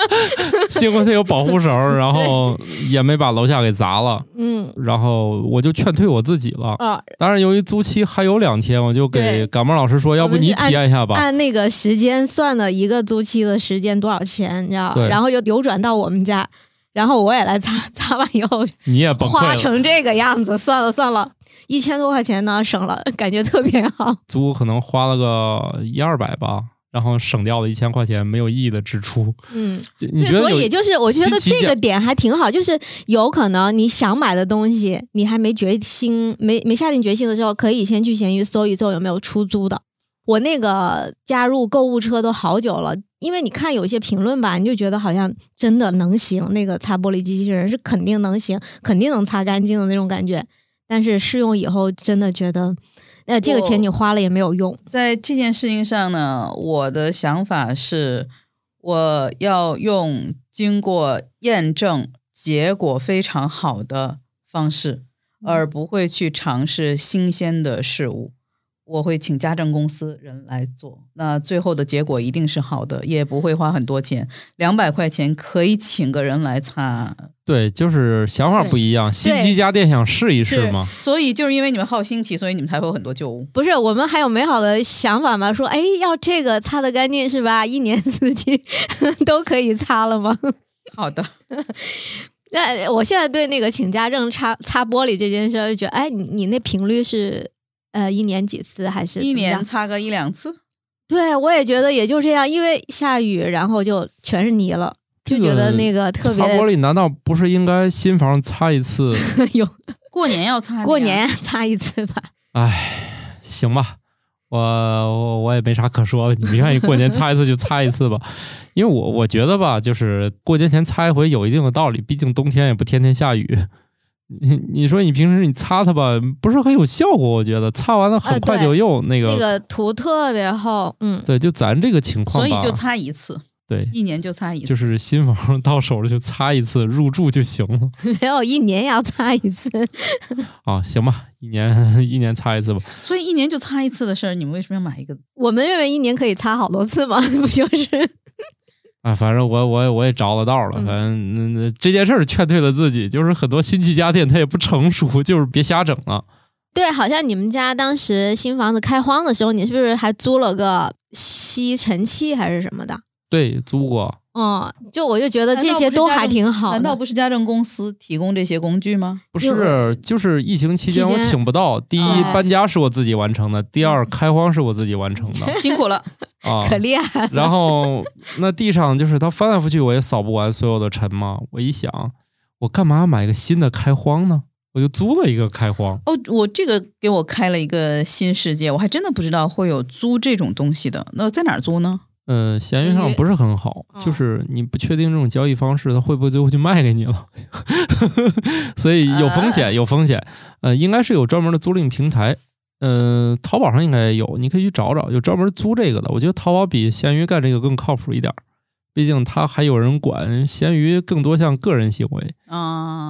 [0.70, 2.59] 幸亏他有保护绳，然后
[2.90, 4.22] 也没把楼下给砸了。
[4.36, 6.74] 嗯然后我就劝退我自己了。
[6.78, 11.14] 啊，当然，由于租期还有两天，我就给对感冒老师说，要不你体验一下吧。
[11.16, 14.92] 按那个时间算的一个租期的时间多少钱，你知道？
[14.94, 16.46] 对然后就流转到我们家，
[16.92, 19.57] 然后我也来擦，擦完以后你也崩花溃了。
[19.57, 21.30] 成这个样子，算了算了，
[21.66, 24.14] 一千多块钱呢，省了，感觉特别好。
[24.28, 29.34] 租可能花了个一二百吧，然后省掉了一千块钱没有意义的支出。
[29.55, 39.82] 嗯，对，所以就是我觉得这个点还挺好，就是有可能你想买的东西，你还没决心、没没下定决心的时候，可以先去闲鱼搜一搜有没有出租的。
[40.26, 50.42] 我那个加入购物车都好久了，因为你看有些评论吧，你就觉得好像真的能行，那个擦玻璃机器人是肯定能行，肯定能擦干净的那种感觉。
[50.87, 52.76] 但是试用以后，真的觉得，
[53.26, 54.78] 呃，这个钱你花了也没有用。
[54.87, 58.28] 在这件事情上呢，我的想法是，
[58.80, 65.05] 我要用经过验证、结果非常好的方式，
[65.45, 68.32] 而不会去尝试新鲜的事物。
[68.87, 77.16] 我会请家政公司人来做，那最后的结果一定是好的，也不会花很多钱，两百块钱可以请个人来擦。
[77.47, 79.12] 对，就是想法不一样。
[79.12, 80.89] 新奇家电想试一试嘛？
[80.99, 83.47] 所以就是因为你们好新奇，所以你们才会有很多旧物。
[83.53, 85.53] 不是，我们还有美好的想法吗？
[85.53, 87.64] 说，哎，要这个擦的干净是吧？
[87.66, 88.62] 一年四季
[89.26, 90.39] 都可以擦了吗？
[90.95, 91.24] 好的，
[92.53, 97.51] 那我现在对那个请家政擦擦玻璃这件事儿，就觉得，哎，你你那频率是
[97.95, 100.53] 呃一年几次还是一年擦个一两次。
[101.07, 109.14] 对，我也觉得也就这样，因为下雨，然后就全是泥了，就觉得那个特别擦玻璃难道不是应该新房擦一次？
[109.53, 109.68] 有
[110.11, 112.14] 过年要擦 过年擦一次吧。
[112.53, 113.97] 唉，行吧，
[114.49, 118.18] 我我我也没啥可说的，你们愿意过年擦一次就擦一次吧，
[118.72, 123.59] 因为我我觉得吧，就是过年前擦一回有一定的道理，毕竟冬天也不天天下雨。
[124.41, 133.41] 你 你说你平时你擦它吧，不是很有效果，我觉得擦完了很快就又那个、那个涂特别厚，嗯，对，就咱这个情况，所以就擦一次。
[133.66, 137.81] 对，一年就擦一次，就是新房到手了就擦一次，入住就行了
[138.20, 139.70] 没有一年要擦一次。
[140.64, 141.75] 啊，行吧，一年
[142.07, 142.81] 一年擦一次吧。
[143.03, 145.16] 所以一年就擦一次的事儿，你们为什么要买一个？
[145.35, 147.89] 我们认为一年可以擦好多次嘛，不就是？
[149.05, 156.24] 啊，反正我我我也着了道了，嗯反正那那这件事儿劝退了自己，就是很多新奇家电它也不成熟，就是别瞎整了。
[156.72, 162.98] 对，好像你们家当时新房子开荒的时候，你是不是还租了个吸尘器还是什么的？
[163.28, 166.74] 对，租过，嗯，就我就觉得这些都还挺好的。
[166.74, 169.20] 难道不是家政公司提供这些工具吗？
[169.32, 171.80] 不是，就是疫情期间我请不到。
[171.80, 175.97] 第一，哎搬家是我自己完成的；第二，开荒是我自己完成的 辛苦了，
[176.43, 176.76] 啊可。
[176.78, 177.30] 厉害了？
[177.32, 178.05] 然后
[178.39, 181.39] 那地上就是它翻来覆去，我也扫不完所有的尘嘛。
[181.53, 181.91] 我一想，
[182.59, 184.43] 我干嘛买个新的开荒呢？
[184.72, 185.95] 我就租了一个开荒。
[186.05, 191.07] 哦，我这个给我开了一个新世界，我还真的不知道会有租这种东西的。
[191.12, 192.01] 那在哪儿租呢？
[192.27, 197.27] 嗯，闲鱼上不是很好，嗯就是你不确定这种交易方式，它会不会最后就卖给你了，
[198.77, 200.25] 所以有风险，有风险。
[200.62, 202.37] 呃，应该是有专门的租赁平台，
[202.81, 206.11] 嗯、淘宝上应该也有，你可以去找找，有专门租这个的。
[206.12, 208.37] 我觉得淘宝比闲鱼干这个更靠谱一点儿，
[208.95, 212.57] 毕竟他还有人管，闲鱼更多像个人行为啊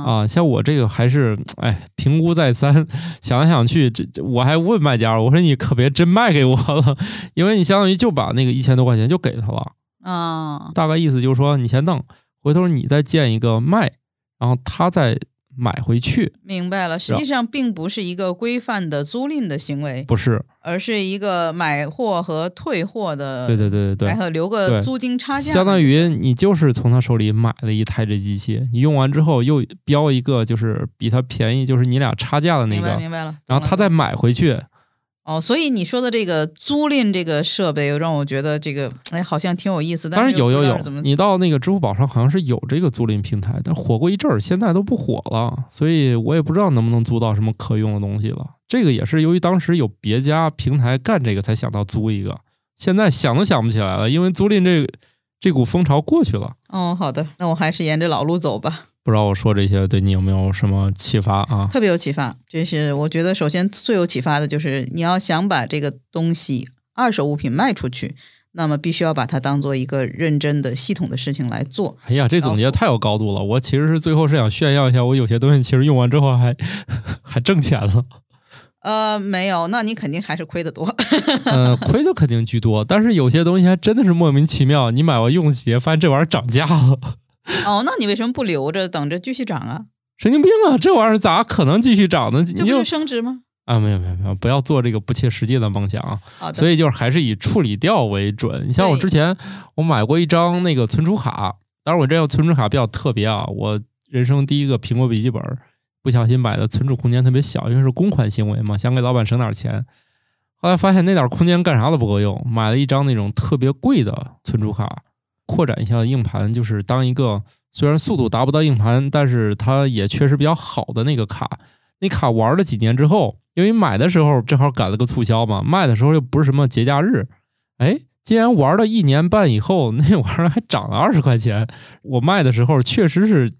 [0.04, 0.26] 啊。
[0.26, 2.86] 像我这个还是，哎，评估再三，
[3.20, 6.96] 想来想去，这这我还问卖家，我说你可别真卖给我了，
[7.34, 9.72] 因为你相当于就把那个一千多块钱就给他了。
[10.02, 10.70] 啊！
[10.74, 12.04] 大概意思就是说，你先弄，
[12.40, 13.92] 回头你再建一个卖，
[14.38, 15.18] 然后他再
[15.56, 20.42] 买回去，明白了，实际上并不是一个规范的租赁的行为，不是？
[20.60, 33.36] 而是一个买货和退货的，对对对对对，然后留个租金差价，相当于你就是从他手里买了一台这机器，你用完之后又标一个就是比他便宜，就是你俩差价的那明白个，明白了。
[33.46, 34.58] 然后他再买回去。
[35.24, 48.46] 哦，所以你说的这个租赁这个设备，让我觉得这个哎好像挺有意思，但当然有有有你到那个支付宝上好像是有这个租赁平台，但火过一阵儿，现在都不火了，所以我也不知道能不能租到什么可用的东西了。
[48.68, 52.40] 这个也是由于当时有别家平台干这个，才想到租一个，
[52.76, 54.86] 现在想都想不起来了，因为租赁这
[55.40, 56.52] 这股风潮过去了。
[56.68, 61.68] 哦，好的，那我还是沿着老路走吧，不知道我说这些对你有没有什么启发啊？
[61.70, 62.34] 特别有启发。
[62.48, 68.16] 这是我觉得首先最有启发的就是你要想把这个东西二手物品卖出去，
[68.52, 71.98] 那么必须要把它当做一个认真的系统的事情来做。
[72.06, 73.42] 哎呀，这总结太有高度了！
[73.42, 76.56] 我其实是最后是想炫耀一下，我有些东西其实用完之后还
[77.22, 78.04] 还挣钱了。
[78.80, 80.94] 呃，没有，那你肯定还是亏的多。
[81.44, 86.98] 呃，亏的肯定居多，但是有些东西还真的是莫名其妙，你买完用几天，发现这玩意儿涨价了，
[87.66, 89.86] 哦，那你为什么不留着，等着继续涨啊？
[90.16, 90.78] 神经病啊！
[90.78, 92.42] 这玩意儿咋可能继续涨呢？
[92.42, 93.40] 你就这不就升值吗？
[93.64, 96.00] 啊，没有没有没有，不要做这个不切实际的梦想
[96.40, 96.52] 啊！
[96.52, 98.68] 所以就是还是以处理掉为准。
[98.68, 99.36] 你像我之前
[99.74, 105.42] 我买过一张那个存储卡，当然我这个存储卡比较特别啊，我人生第一个苹果笔记本，
[106.02, 109.84] 不小心买的存储空间特别小，因为是公款行为嘛，想给老板省点钱。
[110.56, 115.02] 后来发现那点空间干啥都不够用，买了一张那种特别贵的存储卡，
[115.46, 117.42] 扩展一下硬盘，就是当一个
[117.72, 121.48] 虽然速度达不到硬盘，但是它也确实比较好的那个卡。
[122.00, 127.28] 那卡玩了几年之后，因为买的时候正好赶了个促销嘛，卖的时候又不是什么节假日，
[127.78, 131.66] 哎，竟然玩了一年半以后， 那玩意儿还涨了二十块钱。
[132.02, 133.52] 我卖的时候确实是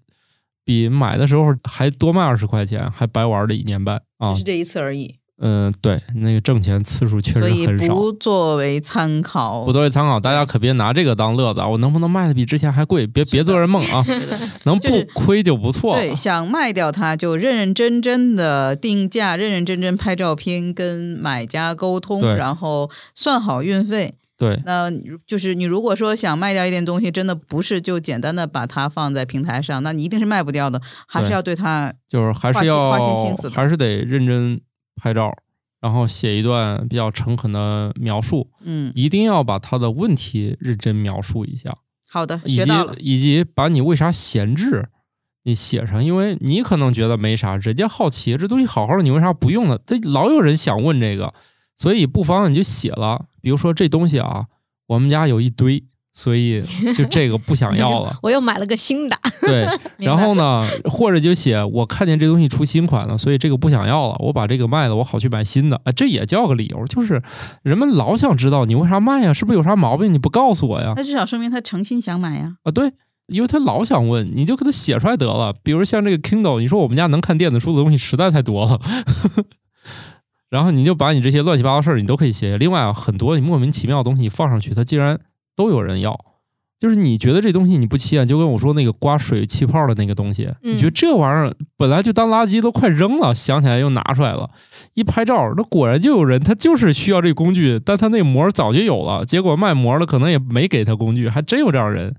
[0.63, 4.43] 比买的时候还多卖二十块钱，还白玩了一年半啊只是。
[4.43, 7.93] 这一次而已，嗯、对，那个挣钱次数确实很少。
[7.93, 9.63] 不作为参考。
[9.65, 11.67] 不作为参考，大家可别拿这个当乐子啊！
[11.67, 13.05] 我能不能卖的比之前还贵？
[13.05, 14.05] 别别做人梦啊！
[14.63, 16.01] 能不亏就不错了。
[16.01, 24.15] 对，想卖掉它就认认真真的定价，认认真真拍照片，跟买家沟通，然后算好运费。
[24.37, 24.91] 对那
[25.25, 34.59] 就是你如果说想卖掉一点东西，真的不是就简单的把它放在平台上，那你一定是卖不掉的，还是要对它就是还是要花心心思的还是得认真
[34.95, 35.35] 拍照，
[35.79, 41.77] 然后写一段比较诚恳的描述，嗯，一定要把他的问题认真描述一下，
[42.07, 42.95] 好的，以及学到了。
[42.99, 44.89] 以及把你为啥闲置
[45.43, 49.79] 你写上，因为你可能觉得没啥，人家好奇这东西好好的，你为啥不用呢？
[49.85, 51.33] 这老有人想问这个，
[51.75, 54.47] 所以不妨你就写了，比如说这东西啊，
[54.87, 55.83] 我们家有一堆。
[56.17, 56.61] 所以
[56.95, 65.75] 就这个不想要了， 我又买了个新的， 对，然后呢，或者就写我看见这东西出新款了，所以这个不想要了，我把这个卖了，我好去买新的。
[65.83, 67.21] 啊，这也叫个理由，就是
[67.63, 70.11] 人们老想知道你为啥卖呀，是不是有啥毛病？
[70.13, 70.93] 你不告诉我呀？
[70.95, 72.55] 那至少说明他诚心想买呀。
[72.63, 72.93] 啊，对，
[73.27, 75.53] 因为他老想问，你就给他写出来得了。
[75.63, 78.79] 比如像这个 Kindle，你说我们家能看电子书的东西实在太多了，
[80.49, 82.57] 然后你就把你这些乱七八糟事儿你都可以写。
[82.57, 85.19] 另外啊，很多你莫名其妙的东西你放上去，它竟然
[85.55, 86.19] 都有人要。
[86.77, 90.75] 就是你觉得这东西你不起眼，就跟我说那个刮水气泡的那个东西，嗯。
[90.75, 94.49] 你觉得这玩意儿本来就当垃圾都快扔了，想起来又拿出来了，
[94.93, 102.13] 一拍照，那果然就有人他就是需要这工具，但他那膜早就有了，结果卖膜的可能也没给他工具，还真有这样人。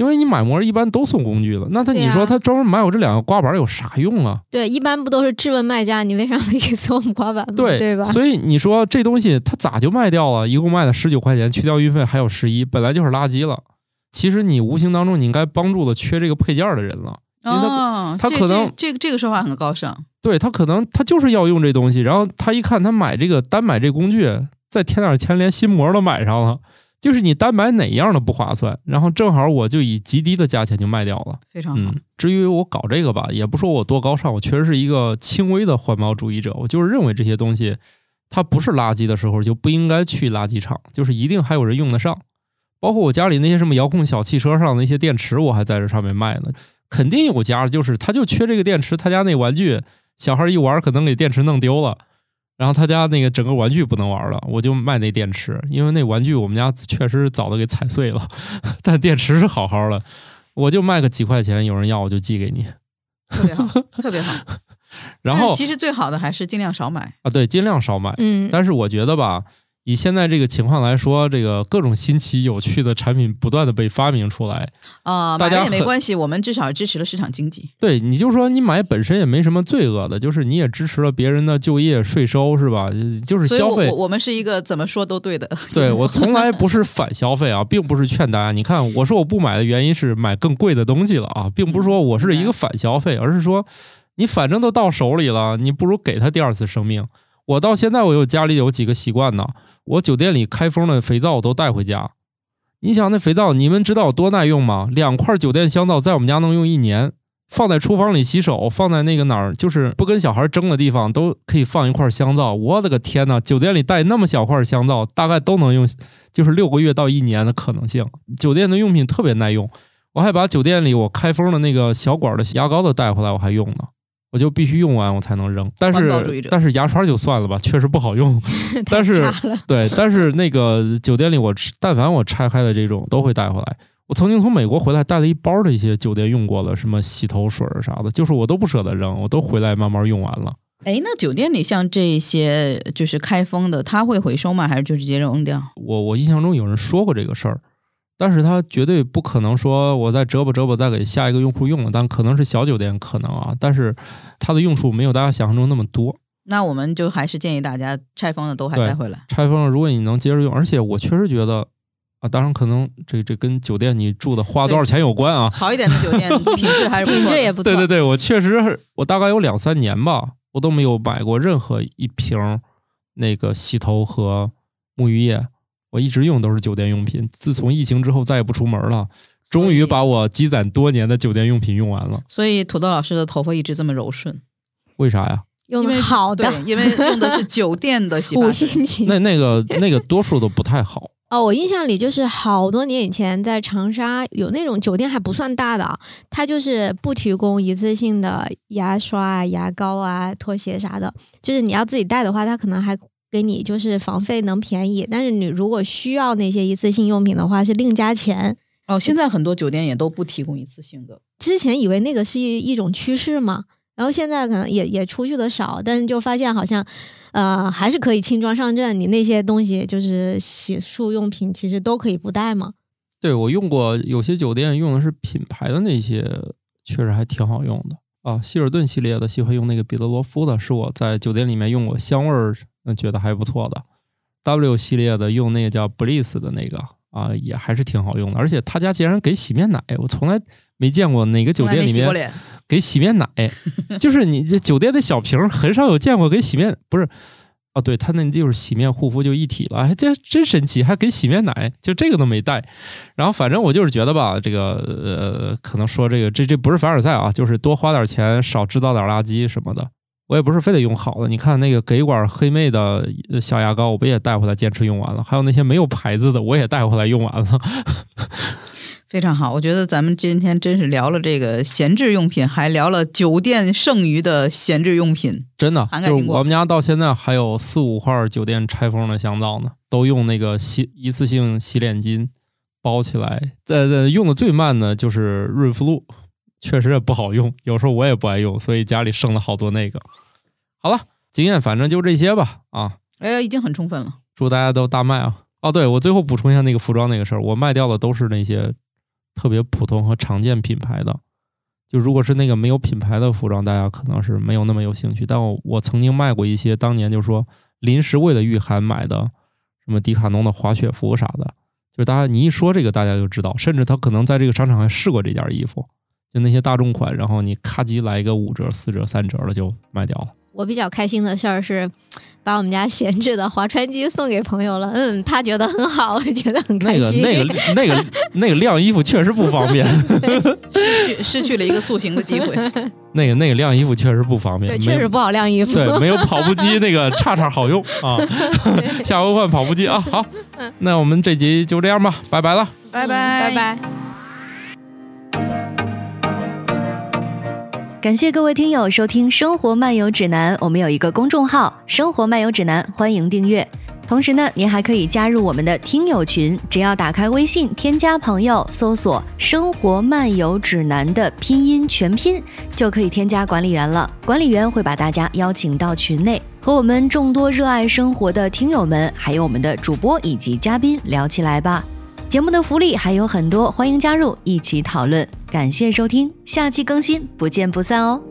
[0.00, 4.40] 因为你买膜一般都送工具了，那他你说他专门买我这两个刮板有啥用啊？
[4.50, 7.52] 对，一般不都是质问卖家，你为啥没给送刮板吗？
[7.54, 8.02] 对对吧？
[8.02, 10.48] 所以你说这东西他咋就卖掉了？
[10.48, 13.62] 一共卖了十九块钱，去掉运费还有十一，本来就是垃圾了。
[14.10, 19.94] 其实你无形当中你应该帮助了缺这个配件的人了，因为他哦，他可能这这个这个说法很高尚。
[20.22, 24.26] 对他可能他就是要用这东西，然后他一看他买这个单买这工具，
[24.70, 26.58] 再添点钱连新膜都买上了，
[27.00, 31.40] 就是你单买哪样的不划算，然后正好我就以极低的价钱就卖掉了。
[31.50, 36.52] 非常好嗯，，至于我搞这个吧，也不说我多高尚，我确实是一个轻微的环保主义者。
[36.54, 37.76] 我就是认为这些东西，
[38.28, 42.18] 它不是垃圾的时候，就不应该去垃圾场，就是一定还有人用得上。
[42.78, 46.50] 包括我家里那些什么遥控小汽车上的那些电池，我还在这上面卖呢。
[46.88, 49.80] 肯定有家就是他就缺这个电池，他家那玩具
[50.18, 51.96] 小孩一玩可能给电池弄丢了，
[52.60, 58.28] 然后他家那个整个玩具不能玩了，我就卖那电池，因为那玩具我们家确实早都给踩碎了，
[58.82, 60.02] 但电池是好好的。
[60.52, 62.66] 我就卖个几块钱，有人要我就寄给你。
[63.30, 63.66] 特别好，
[64.02, 64.34] 特别好。
[65.22, 67.14] 然后其实最好的还是尽量少买。
[67.22, 68.14] 啊，对，尽量少买。
[68.18, 69.44] 嗯，但是我觉得吧，
[69.84, 74.70] 以现在这个情况来说，这个各种新奇有趣的产品不断的被发明出来，
[75.04, 77.70] 啊、买了也没关系，我们至少支持了市场经济。
[77.80, 82.90] 对，你就说你买本身也没什么罪恶的，就是你也支持了别人的就业、税收，是吧？
[83.26, 84.02] 就是消费我我。
[84.02, 85.48] 我们是一个怎么说都对的。
[85.72, 88.52] 对我从来不是反消费啊，并不是劝大家。
[88.52, 93.64] 你看，我说我不买的原因是买更贵的东西了啊，并不是说我是一个反消费，而是说
[94.16, 97.06] 你反正都到手里了，你不如给他第二次生命。
[97.50, 99.44] 我到现在我有家里有几个习惯呢，
[99.84, 102.12] 我酒店里开封的肥皂我都带回家。
[102.80, 104.88] 你想那肥皂，你们知道有多耐用吗？
[104.92, 107.12] 两块酒店香皂在我们家能用一年，
[107.48, 112.54] 放在厨房里洗手，放在那个哪儿，就是不跟小孩争的地方，都可以放一块香皂。
[112.54, 115.88] 我的个天呐，酒店里带那么小块香皂，大概都能用，
[116.32, 118.06] 就是六个月到一年的可能性。
[118.38, 119.68] 酒店的用品特别耐用，
[120.12, 123.88] 我还把酒店里我开封的那个小管的牙膏都带回来，我还用呢。
[124.32, 126.08] 我就必须用完我才能扔，但是
[126.48, 128.40] 但是牙刷就算了吧，确实不好用。
[128.90, 129.24] 但是
[129.66, 133.76] 对，但是那个酒店里我吃，但凡我拆开的这种都会带回来。
[134.06, 140.54] 我曾经从美国回来带了一包的一些酒店用过的什么洗头水儿啥的，就是我都不舍得扔，我都回来慢慢用完了。
[140.84, 144.66] 哎，那酒店里像这些就是开封的，他会回收吗？
[144.66, 145.62] 还是就直接扔掉？
[145.76, 147.60] 我我印象中有人说过这个事儿，
[148.20, 153.96] 但是它绝对不可能说我再折吧折吧再给下一个用户用了，但可能是小酒店可能啊，但是
[154.38, 156.14] 它的用处没有大家想象中那么多。
[156.44, 159.24] 那我们就还是建议大家拆封的都还带回来。
[159.26, 161.66] 拆封了，如果你能接着用，而且我确实觉得
[162.18, 165.48] 啊，当然可能这这跟酒店你住的花多少钱有关啊。
[165.50, 167.64] 好一点的酒店品质还是不错品质也不错。
[167.64, 172.60] 对对对，我确实，我大概有两三年吧，我都没有买过任何一瓶
[173.14, 174.50] 那个洗头和
[174.94, 175.46] 沐浴液，
[175.90, 177.28] 我一直用都是酒店用品。
[177.32, 179.08] 自从疫情之后，再也不出门了，
[179.48, 182.22] 终于把我积攒多年的酒店用品用完了。
[182.28, 184.40] 所以土豆老师的头发一直这么柔顺，
[184.96, 185.42] 为啥呀？
[185.66, 188.66] 用的好的对，因为用的是酒店的洗发五水。
[188.66, 189.04] 星级。
[189.10, 191.10] 那那个那个多数都不太好。
[191.28, 195.96] 哦，我印象里就是好多年以前在长沙有那种酒店还不算大的啊，
[196.28, 202.98] 它就是不提供一次性的牙刷啊、牙膏啊、拖鞋啥的，就是你要自己带的话，它可能还
[203.30, 208.56] 给你就是房费能便宜，但是你如果需要那些一次性用品的话是另加钱。
[208.86, 211.20] 哦，现在很多酒店也都不提供一次性的。
[211.38, 216.84] 之前以为那个是一一种趋势嘛，然后现在可能也也出去的少，但是就发现好像，
[217.30, 218.98] 呃，还是可以轻装上阵。
[218.98, 222.72] 你那些东西就是洗漱用品，其实都可以不带嘛。
[223.20, 226.28] 对我用过，有些酒店用的是品牌的那些，
[226.84, 228.40] 确实还挺好用的啊。
[228.40, 233.84] 希尔顿系列的喜欢用那个彼得罗夫的，是我在酒店里面用过，香味儿嗯觉得还不错的。
[234.42, 236.78] W 系列的用那个叫 Bliss 的那个
[237.10, 238.38] 啊，也还是挺好用的。
[238.38, 240.40] 而且他家竟然给洗面奶，我从来
[240.78, 242.32] 没见过哪个酒店里面
[242.66, 243.26] 给洗面奶，
[244.00, 247.08] 就是你这酒店的小瓶儿很少有见过给洗面，不是
[247.72, 247.80] 啊？
[247.80, 252.62] 对，他那就是洗面护肤就一体了，还这真神奇，还给洗面奶，就这个都没带。
[253.16, 259.90] 然后反正我就是觉得吧，这个呃，可能说这个这这不是凡尔赛啊，就是多花点钱，少制造点垃圾什么的。
[260.28, 263.04] 我也不是非得用好的，你看那个给管黑妹的
[263.40, 265.24] 小牙膏，我不也带回来坚持用完了？
[265.24, 267.60] 还有那些没有牌子的，我也带回来用完了。
[269.10, 269.52] 非常好。
[269.52, 275.46] 我觉得咱们今天真是聊了这个闲置用品，还聊了酒店剩余的闲置用品。
[275.58, 282.28] 真的就是我们家到现在还有四五块酒店拆封的香皂呢，都用那个洗一次性洗脸巾
[282.80, 283.54] 包起来。
[283.66, 286.04] 呃呃，用的最慢的就是润肤露，
[286.60, 290.00] 确实也不好用，有时候我也不爱用，所以家里剩了好多那个。
[290.78, 291.00] 好了，
[291.32, 292.98] 经验反正就这些吧啊。
[293.18, 294.18] 哎，已经很充分了。
[294.36, 295.42] 祝大家都大卖啊！
[295.62, 298.72] 哦，对我最后补充一下那个服装那个事儿，我卖掉的都是那些
[299.40, 301.18] 特别普通和常见品牌的。
[301.88, 305.24] 就如果是那个没有品牌的服装，大家可能是没有那么有兴趣。
[305.24, 307.46] 但我我曾经卖过一些，当年就是说
[307.78, 309.30] 临时为了御寒买的，
[309.82, 311.54] 什么迪卡侬的滑雪服啥的。
[311.90, 315.88] 就是大家你一说这个，大家就知道，甚至他可能在这个商场还试过这件衣服，
[316.30, 320.28] 就那些大众款，然后你咔叽来一个五折、四折、三折的就卖掉了。
[320.52, 321.90] 我比较开心的事儿是，
[322.42, 324.90] 把我们家闲置的划船机送给朋友了。
[324.94, 327.20] 嗯，他觉得很好，我 觉得很开心。
[327.22, 329.86] 那个、 那个、那个、那个晾衣服确实不方便，
[330.74, 332.54] 失去失去了一个塑形的机会。
[333.12, 335.74] 那个、那个晾衣服确实不方便，对，确实不好晾衣服。
[335.74, 338.16] 对，没有跑步机那个叉叉好用啊。
[339.04, 340.02] 下回换跑步机啊。
[340.10, 340.24] 好，
[340.78, 344.09] 那我们这集就这样吧，拜拜了，拜拜，拜拜。
[348.00, 353.68] 感谢各位听友收听《生活漫游指南》，我们有一个公众号《生活漫游指南》，欢迎订阅。
[354.08, 362.42] 同时呢，您还可以加入我们的听友群，只要打开微信添加朋友，搜索“生活漫游指南”的拼音全拼，
[362.74, 364.10] 就可以添加管理员了。
[364.24, 371.84] 管理员会把大家邀请到群内，和我们众多热爱生活的听友们，还有我们的主播以及嘉宾聊起来吧。
[372.30, 375.28] 节目的福利还有很多，欢迎加入一起讨论。
[375.50, 378.22] 感谢收听，下期更新，不见不散哦。